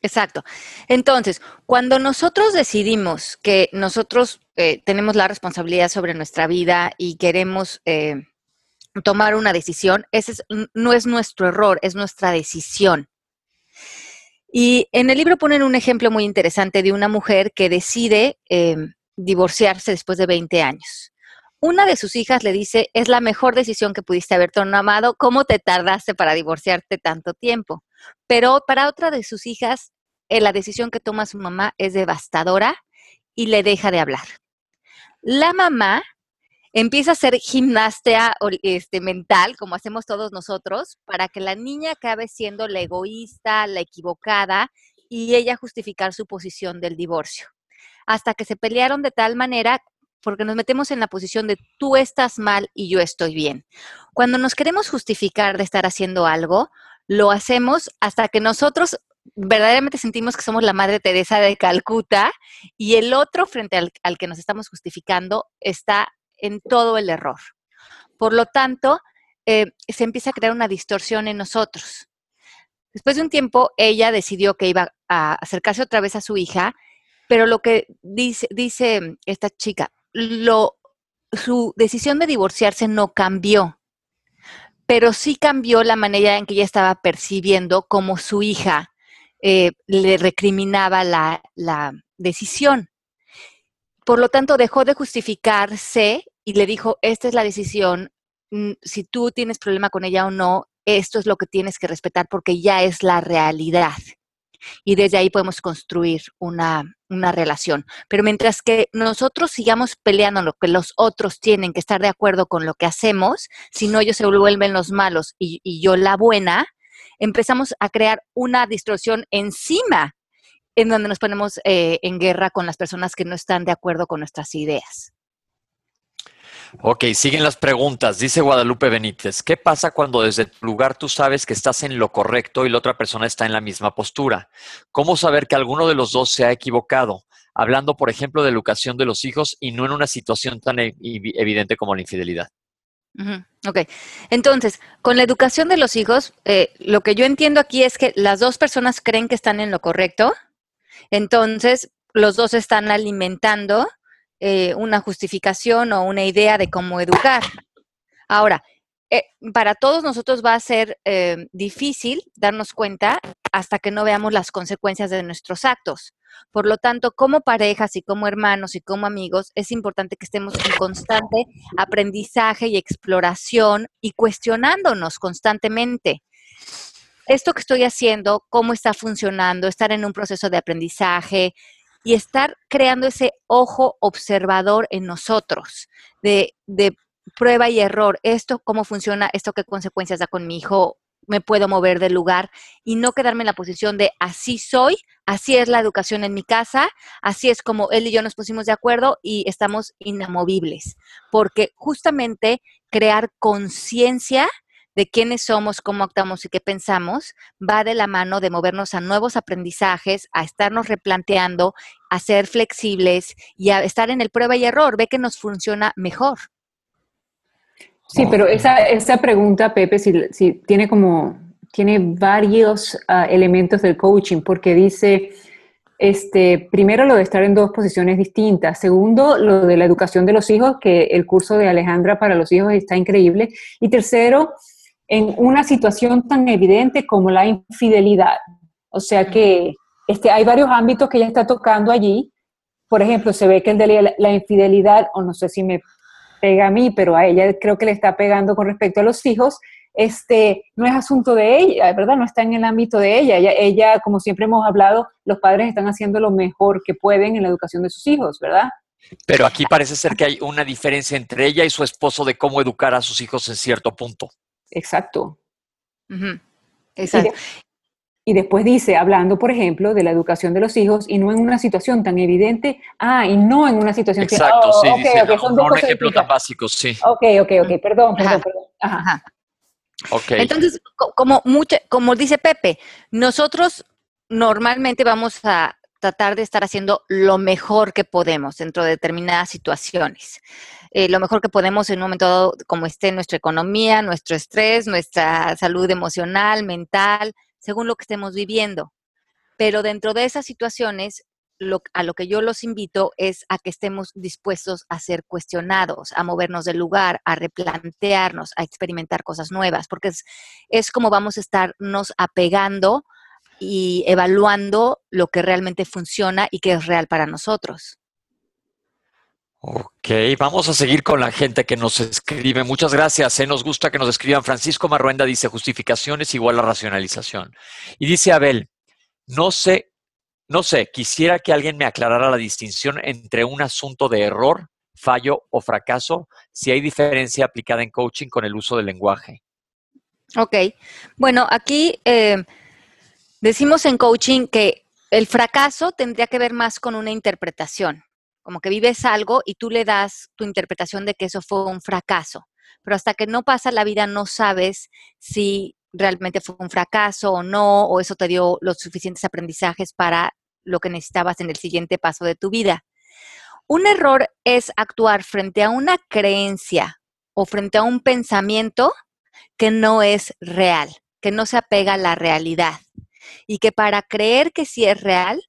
[0.00, 0.44] Exacto.
[0.86, 7.80] Entonces, cuando nosotros decidimos que nosotros eh, tenemos la responsabilidad sobre nuestra vida y queremos
[7.84, 8.22] eh,
[9.02, 10.34] tomar una decisión, ese
[10.74, 13.08] no es nuestro error, es nuestra decisión.
[14.50, 18.76] Y en el libro ponen un ejemplo muy interesante de una mujer que decide eh,
[19.16, 21.12] divorciarse después de 20 años.
[21.60, 25.44] Una de sus hijas le dice, es la mejor decisión que pudiste haber tomado, ¿cómo
[25.44, 27.82] te tardaste para divorciarte tanto tiempo?
[28.26, 29.92] Pero para otra de sus hijas,
[30.28, 32.76] eh, la decisión que toma su mamá es devastadora
[33.34, 34.26] y le deja de hablar.
[35.22, 36.02] La mamá
[36.72, 42.28] empieza a hacer gimnasia este, mental, como hacemos todos nosotros, para que la niña acabe
[42.28, 44.70] siendo la egoísta, la equivocada
[45.08, 47.46] y ella justificar su posición del divorcio.
[48.06, 49.80] Hasta que se pelearon de tal manera
[50.22, 53.64] porque nos metemos en la posición de tú estás mal y yo estoy bien.
[54.12, 56.70] Cuando nos queremos justificar de estar haciendo algo,
[57.08, 58.98] lo hacemos hasta que nosotros
[59.34, 62.32] verdaderamente sentimos que somos la Madre Teresa de Calcuta
[62.76, 67.38] y el otro frente al, que nos estamos justificando está en todo el error.
[68.18, 69.00] Por lo tanto,
[69.46, 72.08] eh, se empieza a crear una distorsión en nosotros.
[72.92, 76.74] Después de un tiempo, ella decidió que iba a acercarse otra vez a su hija,
[77.28, 80.78] pero lo que dice, dice esta chica, lo,
[81.32, 83.77] su decisión de divorciarse no cambió,
[84.88, 88.90] pero sí cambió la manera en que ella estaba percibiendo cómo su hija
[89.42, 91.42] eh, le recriminaba la,
[92.16, 92.88] decisión.
[94.06, 98.10] Por lo tanto, dejó de justificarse y le dijo, esta es la decisión,
[98.50, 101.86] mm, si tú tienes problema con ella o no, esto es lo que tienes que
[101.86, 103.92] respetar porque ya es la realidad.
[104.84, 107.84] Y desde ahí podemos construir una, una relación.
[108.08, 112.46] Pero mientras que nosotros sigamos peleando lo que los otros tienen que estar de acuerdo
[112.46, 116.66] con lo que hacemos, si no ellos se vuelven los malos y, yo la buena,
[117.18, 120.14] empezamos a crear una distorsión encima
[120.76, 124.06] en donde nos ponemos eh, en guerra con las personas que no están de acuerdo
[124.06, 125.12] con nuestras ideas.
[126.80, 128.18] Ok, siguen las preguntas.
[128.18, 132.12] Dice Guadalupe Benítez, ¿qué pasa cuando desde tu lugar tú sabes que estás en lo
[132.12, 134.48] correcto y la otra persona está en la misma postura?
[134.92, 137.24] ¿Cómo saber que alguno de los dos se ha equivocado?
[137.54, 140.94] Hablando, por ejemplo, de educación de los hijos y no en una situación tan e-,
[141.00, 142.48] evidente como la infidelidad.
[143.66, 143.80] Ok,
[144.30, 148.12] entonces, con la educación de los hijos, eh, lo que yo entiendo aquí es que
[148.14, 150.34] las dos personas creen que están en lo correcto,
[151.10, 153.88] entonces los dos están alimentando
[154.40, 157.42] eh, una justificación o una idea de cómo educar.
[158.28, 158.62] Ahora,
[159.10, 159.24] eh,
[159.54, 160.98] para todos nosotros va a ser
[161.52, 163.20] difícil darnos cuenta
[163.52, 166.12] hasta que no veamos las consecuencias de nuestros actos.
[166.50, 170.54] Por lo tanto, como parejas y como hermanos y como amigos, es importante que estemos
[170.54, 171.44] en constante
[171.76, 176.22] aprendizaje y exploración y cuestionándonos constantemente.
[177.26, 181.54] Esto que estoy haciendo, cómo está funcionando, estar en un proceso de aprendizaje
[182.04, 185.88] y estar creando ese ojo observador en nosotros,
[186.22, 186.54] de,
[187.36, 188.18] prueba y error.
[188.22, 192.50] Esto, cómo funciona, esto qué consecuencias da con mi hijo me puedo mover del lugar
[192.84, 196.42] y no quedarme en la posición de así soy, así es la educación en mi
[196.42, 196.88] casa,
[197.20, 200.96] así es como él y yo nos pusimos de acuerdo y estamos inamovibles,
[201.30, 204.48] porque justamente crear conciencia
[204.98, 209.00] de quiénes somos, cómo actuamos y qué pensamos, va de la mano de movernos a
[209.00, 211.74] nuevos aprendizajes, a estarnos replanteando,
[212.10, 215.92] a ser flexibles y a estar en el prueba y error, ve que nos funciona
[215.94, 216.38] mejor.
[218.08, 221.38] Sí, pero esa, esa pregunta, Pepe, si, tiene como,
[221.72, 225.30] tiene varios ah, elementos del coaching, porque dice,
[225.96, 230.32] este, primero lo de estar en dos posiciones distintas, segundo lo de la educación de
[230.32, 234.54] los hijos, que el curso de Alejandra para los hijos está increíble, y tercero,
[235.08, 238.36] en una situación tan evidente como la infidelidad.
[238.90, 239.74] O sea que
[240.06, 242.32] este, hay varios ámbitos que ella está tocando allí.
[242.88, 245.82] Por ejemplo, se ve que el de la infidelidad, o no sé si me
[246.40, 249.24] pega a mí, pero a ella creo que le está pegando con respecto a los
[249.26, 249.58] hijos,
[249.94, 252.16] este, no es asunto de ella, ¿verdad?
[252.16, 253.36] No está en el ámbito de ella.
[253.36, 253.52] ella.
[253.52, 257.48] Ella, como siempre hemos hablado, los padres están haciendo lo mejor que pueden en la
[257.48, 258.68] educación de sus hijos, ¿verdad?
[259.26, 262.60] Pero aquí parece ser que hay una diferencia entre ella y su esposo de cómo
[262.60, 264.28] educar a sus hijos en cierto punto.
[264.70, 265.38] Exacto.
[266.94, 267.32] Exacto.
[268.24, 271.40] Y después dice, hablando, por ejemplo, de la educación de los hijos y no en
[271.40, 275.38] una situación tan evidente, ah, y no en una situación Exacto, oh, sí, okay, okay,
[275.38, 276.94] son un ejemplo tan básico, sí.
[277.06, 278.64] Ok, ok, ok, perdón, perdón, perdón.
[278.80, 279.24] Ajá.
[280.10, 280.42] Okay.
[280.42, 280.78] Entonces,
[281.14, 282.78] como, mucho, como dice Pepe,
[283.10, 283.86] nosotros
[284.28, 290.40] normalmente vamos a tratar de estar haciendo lo mejor que podemos dentro de determinadas situaciones.
[290.90, 294.86] Eh, lo mejor que podemos en un momento dado, como esté nuestra economía, nuestro estrés,
[294.86, 298.92] nuestra salud emocional, mental, según lo que estemos viviendo.
[299.56, 301.24] Pero dentro de esas situaciones,
[301.92, 306.22] a lo que yo los invito es a que estemos dispuestos a ser cuestionados, a
[306.22, 310.24] movernos del lugar, a replantearnos, a experimentar cosas nuevas, porque es,
[310.68, 313.04] es como vamos a estarnos apegando
[313.58, 317.98] y evaluando lo que realmente funciona y que es real para nosotros.
[319.60, 322.62] Ok, vamos a seguir con la gente que nos escribe.
[322.62, 323.40] Muchas gracias.
[323.40, 323.46] ¿eh?
[323.46, 324.44] Nos gusta que nos escriban.
[324.44, 327.52] Francisco Marruenda dice, justificación es igual a racionalización.
[327.98, 328.70] Y dice Abel,
[329.26, 329.90] no sé,
[330.46, 335.42] no sé, quisiera que alguien me aclarara la distinción entre un asunto de error, fallo
[335.50, 339.42] o fracaso, si hay diferencia aplicada en coaching con el uso del lenguaje.
[340.36, 340.56] Ok,
[341.16, 342.44] bueno, aquí eh,
[343.40, 348.04] decimos en coaching que el fracaso tendría que ver más con una interpretación
[348.48, 351.82] como que vives algo y tú le das tu interpretación de que eso fue un
[351.82, 352.46] fracaso.
[352.82, 357.42] Pero hasta que no pasa la vida no sabes si realmente fue un fracaso o
[357.42, 360.32] no, o eso te dio los suficientes aprendizajes para
[360.64, 362.86] lo que necesitabas en el siguiente paso de tu vida.
[363.66, 367.02] Un error es actuar frente a una creencia
[367.34, 368.94] o frente a un pensamiento
[369.58, 370.88] que no es real,
[371.20, 372.80] que no se apega a la realidad
[373.46, 375.42] y que para creer que sí es real,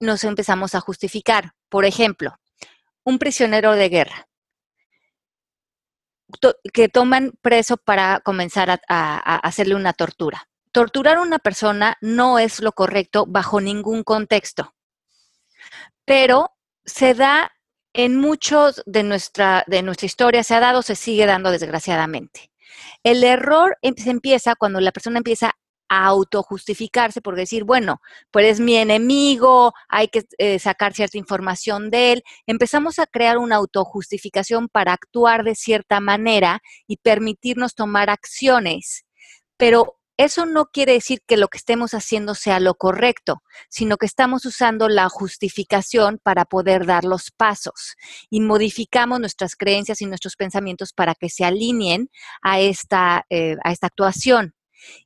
[0.00, 1.52] nos empezamos a justificar.
[1.68, 2.38] Por ejemplo,
[3.04, 4.28] un prisionero de guerra
[6.72, 10.48] que toman preso para comenzar a, hacerle una tortura.
[10.72, 14.74] Torturar a una persona no es lo correcto bajo ningún contexto,
[16.04, 16.50] pero
[16.84, 17.52] se da
[17.94, 22.50] en muchos de nuestra, de nuestra historia, se ha dado, se sigue dando desgraciadamente.
[23.02, 25.56] El error em, se empieza cuando la persona empieza
[25.88, 31.90] a autojustificarse por decir, bueno, pues es mi enemigo, hay que eh, sacar cierta información
[31.90, 32.22] de él.
[32.46, 39.04] Empezamos a crear una autojustificación para actuar de cierta manera y permitirnos tomar acciones.
[39.56, 44.06] Pero eso no quiere decir que lo que estemos haciendo sea lo correcto, sino que
[44.06, 47.96] estamos usando la justificación para poder dar los pasos
[48.30, 52.08] y modificamos nuestras creencias y nuestros pensamientos para que se alineen
[52.40, 54.55] a esta, eh, a esta actuación.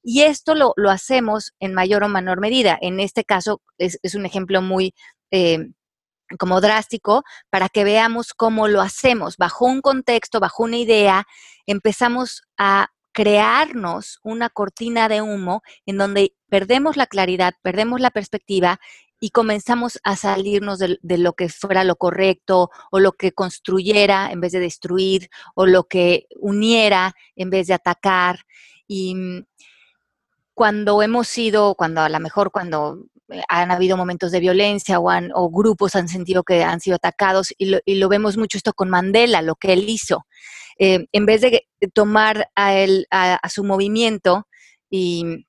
[0.03, 2.79] Y esto lo, hacemos en mayor o menor medida.
[2.81, 4.95] En este caso es, un ejemplo muy...
[5.31, 5.71] Eh,
[6.39, 9.37] como drástico para que veamos cómo lo hacemos.
[9.37, 11.27] Bajo un contexto, bajo una idea,
[11.67, 18.79] empezamos a crearnos una cortina de humo en donde perdemos la claridad, perdemos la perspectiva
[19.21, 24.41] y comenzamos a salirnos de, lo que fuera lo correcto o lo que construyera en
[24.41, 28.41] vez de destruir o lo que uniera en vez de atacar.
[28.93, 29.45] Y mm,
[30.53, 35.09] cuando hemos sido, cuando a lo mejor cuando eh, han habido momentos de violencia o,
[35.35, 38.73] o grupos han sentido que han sido atacados y lo, y lo, vemos mucho esto
[38.73, 40.27] con Mandela, lo que él hizo.
[40.77, 44.49] Eh, en vez de tomar a, él, a, su movimiento
[44.91, 45.47] y,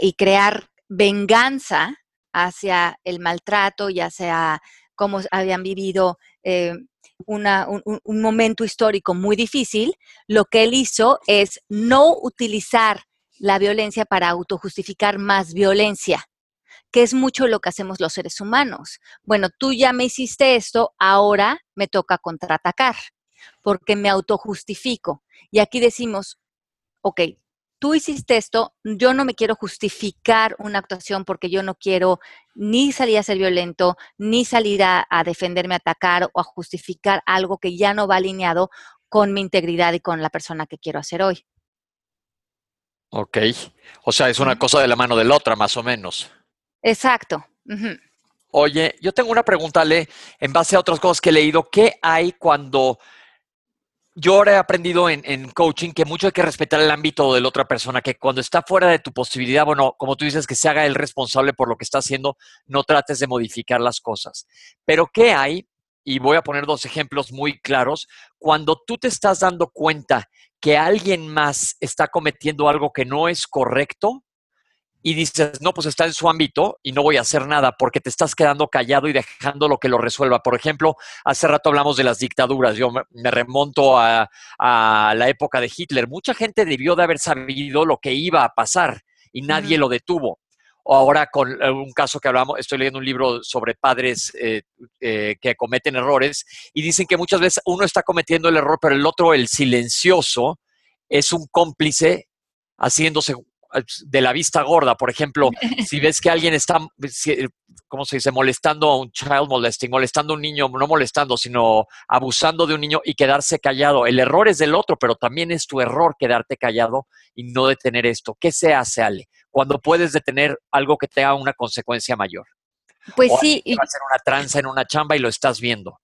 [0.00, 1.94] y crear venganza
[2.32, 4.60] hacia el maltrato y hacia
[4.96, 6.74] cómo habían vivido eh,
[7.26, 7.46] un,
[8.04, 9.94] un, momento histórico muy difícil,
[10.26, 13.04] lo que él hizo es no utilizar
[13.38, 16.24] la violencia para autojustificar más violencia,
[16.90, 19.00] que es mucho lo que hacemos los seres humanos.
[19.22, 22.96] Bueno, tú ya me hiciste esto, ahora me toca contraatacar
[23.62, 25.22] porque me autojustifico.
[25.50, 26.38] Y aquí decimos,
[27.02, 27.20] ok,
[27.84, 32.18] tú hiciste esto, yo no me quiero justificar una actuación porque yo no quiero
[32.54, 37.58] ni salir a ser violento, ni salir a, defenderme, a atacar o a justificar algo
[37.58, 38.70] que ya no va alineado
[39.10, 41.44] con mi integridad y con la persona que quiero hacer hoy.
[43.10, 43.36] Ok,
[44.04, 46.32] o sea, es una cosa de la mano de la otra, más o menos.
[46.80, 47.44] Exacto.
[48.52, 50.08] Oye, yo tengo una pregunta, Ale,
[50.40, 51.68] en base a otras cosas que he leído.
[51.70, 52.98] ¿Qué hay cuando
[54.14, 57.48] yo ahora he aprendido en, coaching que mucho hay que respetar el ámbito de la
[57.48, 60.68] otra persona, que cuando está fuera de tu posibilidad, bueno, como tú dices, que se
[60.68, 62.36] haga el responsable por lo que está haciendo,
[62.66, 64.46] no trates de modificar las cosas.
[64.84, 65.68] Pero ¿qué hay?
[66.04, 68.06] Y voy a poner dos ejemplos muy claros.
[68.38, 70.28] Cuando tú te estás dando cuenta
[70.60, 74.22] que alguien más está cometiendo algo que no es correcto,
[75.06, 78.00] y dices, no, pues está en su ámbito y no voy a hacer nada porque
[78.00, 80.42] te estás quedando callado y dejando lo que lo resuelva.
[80.42, 80.96] Por ejemplo,
[81.26, 82.74] hace rato hablamos de las dictaduras.
[82.74, 86.08] Yo me remonto a, la época de Hitler.
[86.08, 90.40] Mucha gente debió de haber sabido lo que iba a pasar y nadie lo detuvo.
[90.84, 94.62] O ahora con eh, un caso que hablamos, estoy leyendo un libro sobre padres eh,
[95.00, 98.94] eh, que cometen errores y dicen que muchas veces uno está cometiendo el error, pero
[98.94, 100.60] el otro, el silencioso,
[101.10, 102.28] es un cómplice
[102.78, 103.34] haciéndose
[104.04, 104.96] de la vista gorda.
[104.96, 105.50] Por ejemplo,
[105.86, 106.78] si ves que alguien está,
[107.88, 111.86] ¿cómo se dice?, molestando a un child molesting, molestando a un niño, no molestando, sino
[112.08, 114.06] abusando de un niño y quedarse callado.
[114.06, 118.06] El error es del otro, pero también es tu error quedarte callado y no detener
[118.06, 118.36] esto.
[118.38, 119.28] ¿Qué se hace, Ale?
[119.50, 122.46] Cuando puedes detener algo que tenga una consecuencia mayor.
[123.16, 123.62] Pues sí.
[123.78, 126.00] Va a ser una tranza en una chamba y lo estás viendo.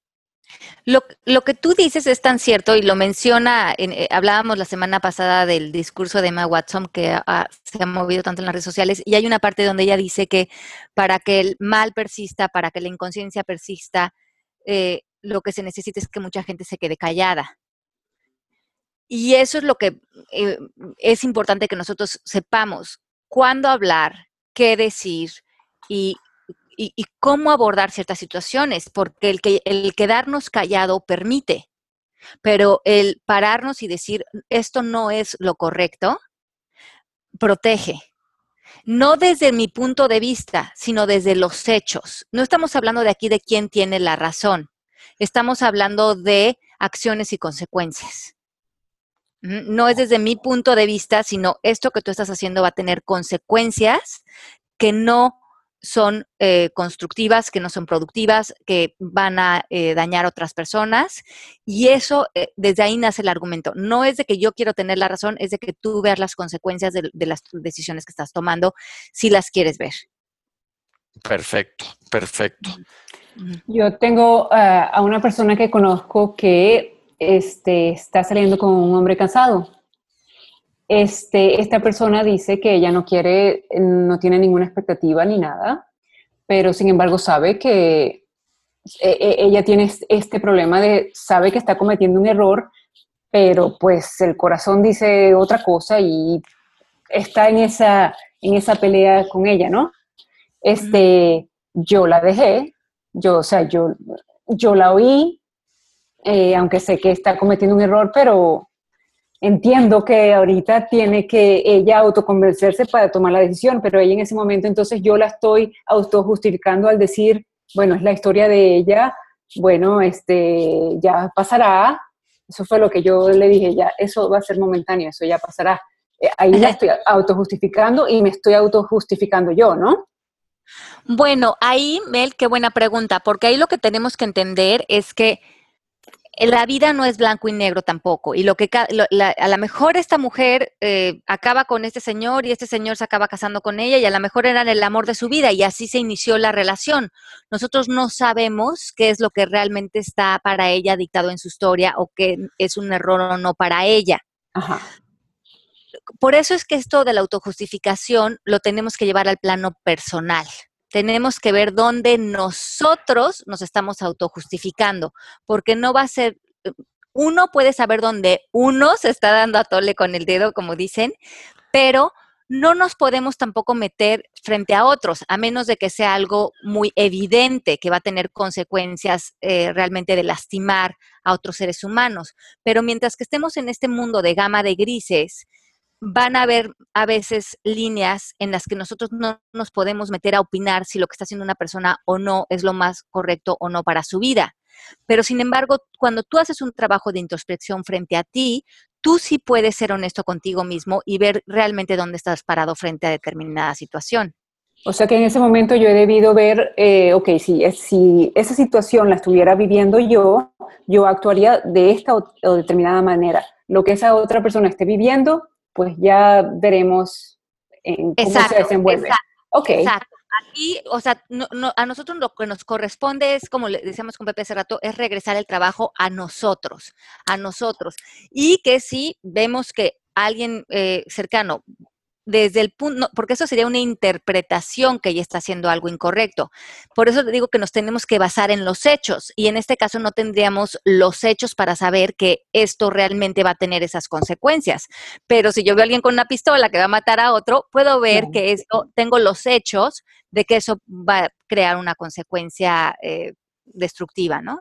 [0.85, 5.47] Lo, que tú dices es tan cierto y lo menciona, eh, hablábamos la semana pasada
[5.47, 7.19] del discurso de Emma Watson que
[7.65, 10.27] se ha movido tanto en las redes sociales y hay una parte donde ella dice
[10.27, 10.49] que
[10.95, 14.15] para que el mal persista, para que la inconsciencia persista,
[14.67, 17.59] eh, lo que se necesita es que mucha gente se quede callada.
[19.07, 20.01] Y eso es lo que
[20.33, 20.59] eh,
[20.99, 25.31] es importante que nosotros sepamos, cuándo hablar, qué decir
[25.89, 26.17] y
[26.83, 31.69] y, cómo abordar ciertas situaciones, porque el, que, el quedarnos callado permite,
[32.41, 36.19] pero el pararnos y decir esto no es lo correcto,
[37.39, 38.01] protege.
[38.85, 42.27] No desde mi punto de vista, sino desde los hechos.
[42.33, 44.71] No estamos hablando de aquí de quién tiene la razón.
[45.19, 48.37] estamos hablando de acciones y consecuencias.
[49.43, 52.73] No es desde mi punto de vista, sino esto que tú estás haciendo va a
[52.73, 54.23] tener consecuencias
[54.79, 55.40] que no
[55.83, 61.23] son eh, constructivas, que no son productivas, que van a eh, dañar a otras personas.
[61.65, 63.73] Y eso, eh, desde ahí nace el argumento.
[63.75, 66.35] No es de que yo quiero tener la razón, es de que tú veas las
[66.35, 68.75] consecuencias de, de las decisiones que estás tomando,
[69.13, 69.93] si las quieres ver.
[71.23, 72.71] Perfecto, perfecto.
[73.67, 79.71] Yo tengo a una persona que conozco que este, está saliendo con un hombre casado.
[80.93, 85.87] Este, esta persona dice que ella no quiere, no tiene ninguna expectativa ni nada,
[86.47, 88.25] pero sin embargo sabe que
[89.01, 92.73] e, e, ella tiene este problema de, sabe que está cometiendo un error,
[93.31, 96.43] pero pues el corazón dice otra cosa y
[97.09, 99.93] está en esa, en esa pelea con ella, ¿no?
[100.61, 102.75] Este, yo la dejé,
[103.13, 103.95] yo, o sea, yo,
[104.49, 105.41] yo la oí,
[106.25, 108.70] eh, aunque sé que está cometiendo un error, pero
[109.41, 114.35] entiendo que ahorita tiene que ella autoconvencerse para tomar la decisión, pero ella en ese
[114.35, 119.15] momento entonces yo la estoy autojustificando al decir, bueno, es la historia de ella,
[119.57, 122.01] bueno, este, ya pasará,
[122.47, 125.39] eso fue lo que yo le dije, ya, eso va a ser momentáneo, eso ya
[125.39, 125.81] pasará.
[126.21, 130.09] Eh, ahí la estoy autojustificando y me estoy autojustificando yo, ¿no?
[131.05, 135.41] Bueno, ahí, Mel, qué buena pregunta, porque ahí lo que tenemos que entender es que
[136.47, 138.35] la vida no es blanco y negro tampoco.
[138.35, 142.67] Y lo que a lo mejor esta mujer eh, acaba con este señor y este
[142.67, 145.29] señor se acaba casando con ella y a lo mejor era el amor de su
[145.29, 147.11] vida y así se inició la relación.
[147.51, 151.95] Nosotros no sabemos qué es lo que realmente está para ella dictado en su historia
[151.99, 154.21] o qué es un error o no para ella.
[156.19, 160.47] Por eso es que esto de la autojustificación lo tenemos que llevar al plano personal
[160.91, 165.13] tenemos que ver dónde nosotros nos estamos autojustificando,
[165.47, 166.39] porque no va a ser,
[167.13, 171.13] uno puede saber dónde uno se está dando a tole con el dedo, como dicen,
[171.73, 172.13] pero
[172.49, 176.91] no nos podemos tampoco meter frente a otros, a menos de que sea algo muy
[176.97, 182.35] evidente que va a tener consecuencias eh, realmente de lastimar a otros seres humanos.
[182.65, 185.47] Pero mientras que estemos en este mundo de gama de grises,
[186.01, 190.41] van a haber a veces líneas en las que nosotros no nos podemos meter a
[190.41, 193.69] opinar si lo que está haciendo una persona o no es lo más correcto o
[193.69, 194.55] no para su vida.
[195.07, 198.65] Pero sin embargo, cuando tú haces un trabajo de introspección frente a ti,
[199.03, 203.11] tú sí puedes ser honesto contigo mismo y ver realmente dónde estás parado frente a
[203.11, 204.33] determinada situación.
[204.87, 209.11] O sea que en ese momento yo he debido ver, eh, ok, si, esa situación
[209.11, 210.55] la estuviera viviendo yo,
[210.87, 213.45] yo actuaría de esta o, o determinada manera.
[213.69, 215.43] Lo que esa otra persona esté viviendo,
[215.73, 217.39] pues ya veremos
[217.83, 219.11] en cómo se desenvuelve.
[219.69, 220.17] Exacto,
[220.49, 221.23] Aquí, o sea,
[221.77, 224.97] a nosotros lo que nos corresponde es, como le decíamos con Pepe hace rato, es
[224.97, 226.95] regresar el trabajo a nosotros,
[227.27, 227.97] a nosotros.
[228.31, 231.65] Y que si vemos que alguien eh, cercano
[232.31, 236.51] desde el punto, porque eso sería una interpretación que ella está haciendo algo incorrecto.
[236.95, 239.99] Por eso digo que nos tenemos que basar en los hechos y en este caso
[239.99, 244.87] no tendríamos los hechos para saber que esto realmente va a tener esas consecuencias.
[245.27, 247.67] Pero si yo veo a alguien con una pistola que va a matar a otro,
[247.73, 252.95] puedo ver que esto, tengo los hechos de que eso va a crear una consecuencia
[253.03, 253.33] eh,
[253.65, 254.61] destructiva, ¿no?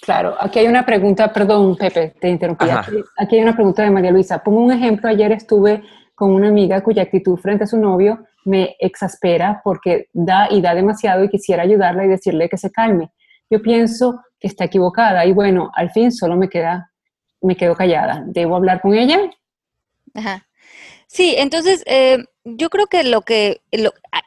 [0.00, 2.64] Claro, aquí hay una pregunta, perdón Pepe, te interrumpí.
[3.18, 4.42] aquí hay una pregunta de María Luisa.
[4.42, 5.82] Pongo un ejemplo, ayer estuve
[6.20, 10.74] con una amiga cuya actitud frente a su novio me exaspera porque da y da
[10.74, 13.10] demasiado y quisiera ayudarla y decirle que se calme.
[13.48, 16.92] Yo pienso que está equivocada y bueno, al fin solo me queda,
[17.40, 18.22] me quedo callada.
[18.26, 19.18] ¿Debo hablar con ella?
[20.12, 20.46] Ajá.
[21.12, 23.62] Sí, entonces eh, yo creo que lo que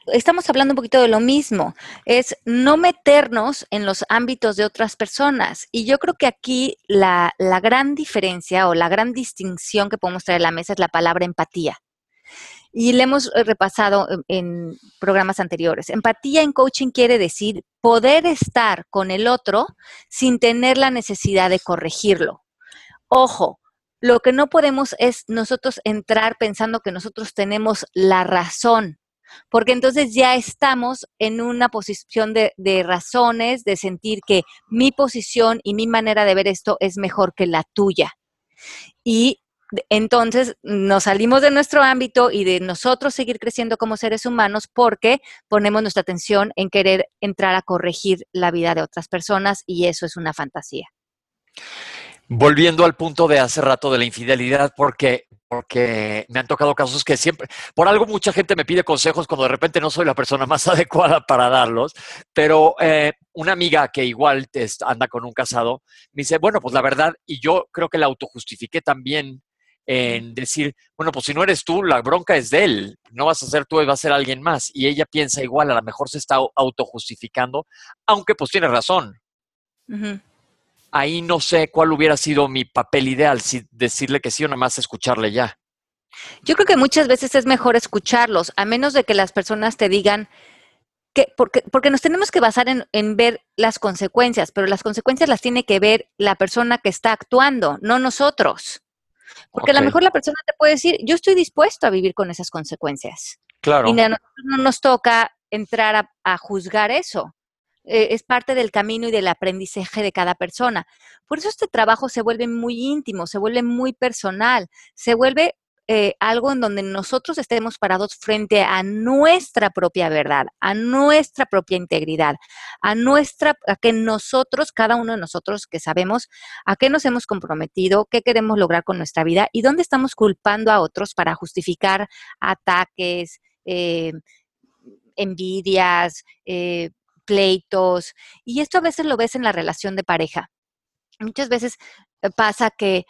[0.08, 4.98] estamos hablando un poquito de lo mismo, es no meternos en los ámbitos de otras
[4.98, 5.66] personas.
[5.72, 10.26] Y yo creo que aquí la, la gran diferencia o la gran distinción que podemos
[10.26, 11.78] traer a la mesa es la palabra empatía.
[12.74, 15.90] Y le hemos eh, repasado en, programas anteriores.
[15.90, 19.68] Empatía en coaching quiere decir poder estar con el otro
[20.10, 22.42] sin tener la necesidad de corregirlo.
[23.08, 23.60] Ojo,
[24.04, 29.00] lo que no podemos es nosotros entrar pensando que nosotros tenemos la razón,
[29.50, 35.62] porque entonces ya estamos en una posición de, de, razones, de sentir que mi posición
[35.64, 38.12] y mi manera de ver esto es mejor que la tuya.
[39.06, 39.40] Y
[39.88, 45.20] entonces nos salimos de nuestro ámbito y de nosotros seguir creciendo como seres humanos porque
[45.48, 50.06] ponemos nuestra atención en querer entrar a corregir la vida de otras personas y eso
[50.06, 50.88] es una fantasía.
[52.28, 57.04] Volviendo al punto de hace rato de la infidelidad, porque porque me han tocado casos
[57.04, 60.16] que siempre, por algo mucha gente me pide consejos cuando de repente no soy la
[60.16, 61.94] persona más adecuada para darlos,
[62.34, 64.48] pero eh, una amiga que igual
[64.82, 68.08] anda con un casado me dice, bueno, pues la verdad, y yo creo que la
[68.08, 69.44] autojustifiqué también
[69.86, 73.44] en decir, bueno, pues si no eres tú, la bronca es de él, no vas
[73.44, 74.72] a ser tú, va a ser alguien más.
[74.74, 77.68] Y ella piensa igual, a lo mejor se está autojustificando,
[78.08, 79.14] aunque pues tiene razón
[80.94, 84.58] ahí no sé cuál hubiera sido mi papel ideal, si decirle que sí o nada
[84.58, 85.60] más escucharle ya.
[86.44, 89.90] Yo creo que muchas veces es mejor escucharlos, a menos de que las personas te
[89.90, 90.30] digan
[91.14, 95.28] que, porque, porque nos tenemos que basar en, en ver las consecuencias, pero las consecuencias
[95.28, 98.84] las tiene que ver la persona que está actuando, no nosotros.
[99.52, 102.30] Porque a lo mejor la persona te puede decir, yo estoy dispuesto a vivir con
[102.30, 103.40] esas consecuencias.
[103.62, 103.90] Claro.
[103.90, 107.34] Y a nosotros no nos toca entrar a juzgar eso.
[107.86, 110.88] Eh, es parte del camino y del aprendizaje de cada persona.
[111.28, 115.56] Por eso este trabajo se vuelve muy íntimo, se vuelve muy personal, se vuelve
[115.90, 121.76] eh, algo en donde nosotros estemos parados frente a nuestra propia verdad, a nuestra propia
[121.76, 122.36] integridad,
[122.82, 126.30] a nuestra, a que nosotros, cada uno de nosotros que sabemos
[126.66, 130.72] a qué nos hemos comprometido, qué queremos lograr con nuestra vida y dónde estamos culpando
[130.72, 132.08] a otros para justificar
[132.40, 134.14] ataques, eh,
[135.18, 136.24] envidias,
[137.26, 138.14] pleitos,
[138.46, 140.50] y esto a veces lo ves en la relación de pareja.
[141.20, 141.78] Muchas veces
[142.22, 143.06] eh, pasa que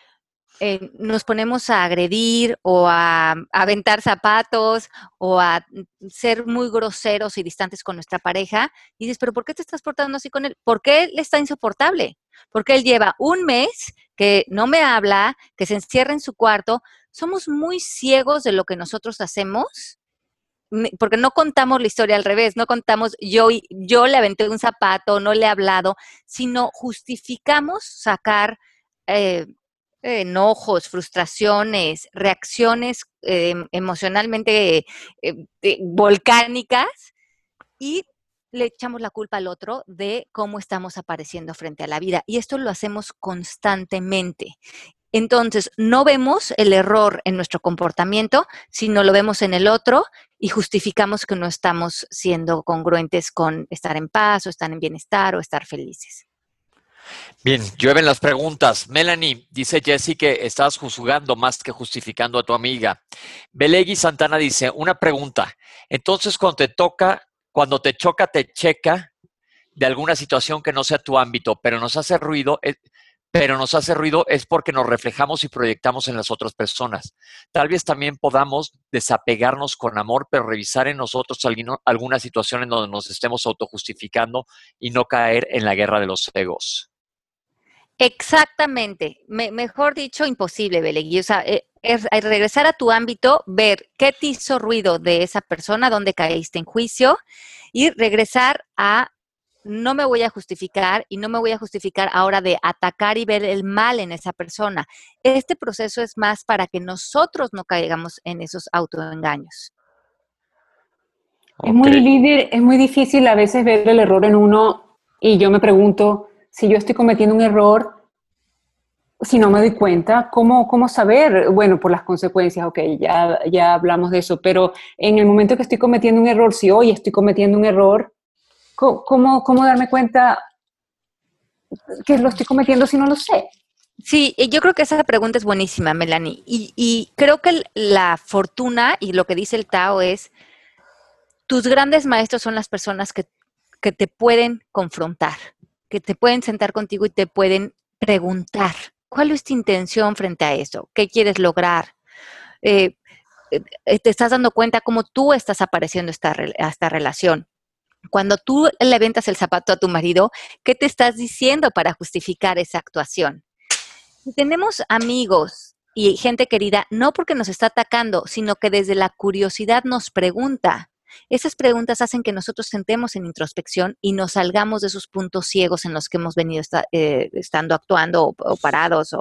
[0.60, 4.88] eh, nos ponemos a agredir o a, aventar zapatos
[5.18, 5.66] o a
[6.10, 9.82] ser muy groseros y distantes con nuestra pareja y dices, pero ¿por qué te estás
[9.82, 10.56] portando así con él?
[10.64, 12.18] ¿Por qué él está insoportable?
[12.52, 16.82] Porque él lleva un mes que no me habla, que se encierra en su cuarto.
[17.12, 19.98] Somos muy ciegos de lo que nosotros hacemos
[21.00, 25.20] porque no contamos la historia al revés, no contamos yo, yo le aventé un zapato,
[25.20, 25.96] no le he hablado,
[26.26, 28.58] sino justificamos sacar
[29.08, 29.46] eh,
[30.02, 34.86] enojos, frustraciones, reacciones eh, emocionalmente
[35.22, 37.14] eh, volcánicas
[37.80, 38.06] y
[38.52, 42.24] le echamos la culpa al otro de cómo estamos apareciendo frente a la vida.
[42.28, 44.58] Y esto lo hacemos constantemente.
[45.14, 50.06] Entonces, no vemos el error en nuestro comportamiento, sino lo vemos en el otro
[50.40, 55.36] y justificamos que no estamos siendo congruentes con estar en paz o estar en bienestar
[55.36, 56.26] o estar felices.
[57.44, 58.90] Bien, llueven las preguntas.
[58.90, 63.04] Melanie, dice Jessy que estás juzgando más que justificando a tu amiga.
[63.52, 65.54] Belegui Santana dice, una pregunta.
[65.90, 69.12] Entonces, cuando te toca, cuando te choca, te checa
[69.76, 72.76] de alguna situación que no sea tu ámbito, pero nos hace ruido, eh,
[73.34, 77.16] pero nos hace ruido es porque nos reflejamos y proyectamos en las otras personas.
[77.52, 81.40] Tal vez también podamos desapegarnos con amor, pero revisar en nosotros
[81.84, 84.46] alguna situación en donde nos estemos autojustificando
[84.78, 86.92] y no caer en la guerra de los egos.
[87.98, 89.22] Exactamente.
[89.28, 91.18] mejor dicho, imposible, Belegui.
[91.18, 95.42] O sea, eh, es, regresar a tu ámbito, ver qué te hizo ruido de esa
[95.42, 97.18] persona, dónde caíste en juicio
[97.72, 99.10] y regresar a
[99.64, 103.26] no me voy a justificar y no me voy a justificar ahora de atacar y
[103.26, 104.86] ver el mal en esa persona.
[105.24, 109.72] Este proceso es más para que nosotros no caigamos en esos autoengaños.
[111.62, 115.50] Es muy líder, es muy difícil a veces ver el error en uno y yo
[115.50, 118.04] me pregunto si yo estoy cometiendo un error,
[119.22, 121.50] si no me doy cuenta, ¿cómo, cómo saber?
[121.50, 125.62] Bueno, por las consecuencias, ok, ya, ya hablamos de eso, pero en el momento que
[125.62, 128.13] estoy cometiendo un error, si hoy estoy cometiendo un error,
[129.06, 130.44] ¿Cómo, cómo darme cuenta
[132.06, 133.50] que lo estoy cometiendo si no lo sé?
[134.04, 136.44] Sí, yo creo que esa pregunta es buenísima, Melanie.
[136.46, 140.32] Y, creo que la fortuna y lo que dice el Tao es,
[141.48, 143.26] tus grandes maestros son las personas que,
[143.80, 145.36] te pueden confrontar,
[145.90, 148.74] que te pueden sentar contigo y te pueden preguntar,
[149.10, 150.90] ¿cuál es tu intención frente a eso?
[150.94, 151.94] ¿Qué quieres lograr?
[152.62, 152.96] Eh,
[153.52, 157.46] eh, te estás dando cuenta cómo tú estás apareciendo esta, esta relación.
[158.10, 160.32] Cuando tú le ventas el zapato a tu marido,
[160.64, 163.44] ¿qué te estás diciendo para justificar esa actuación?
[164.32, 169.84] tenemos amigos y gente querida, no porque nos está atacando, sino que desde la curiosidad
[169.84, 170.90] nos pregunta.
[171.30, 175.86] Esas preguntas hacen que nosotros sentemos en introspección y nos salgamos de esos puntos ciegos
[175.86, 179.16] en los que hemos venido eh, estando actuando o, parados.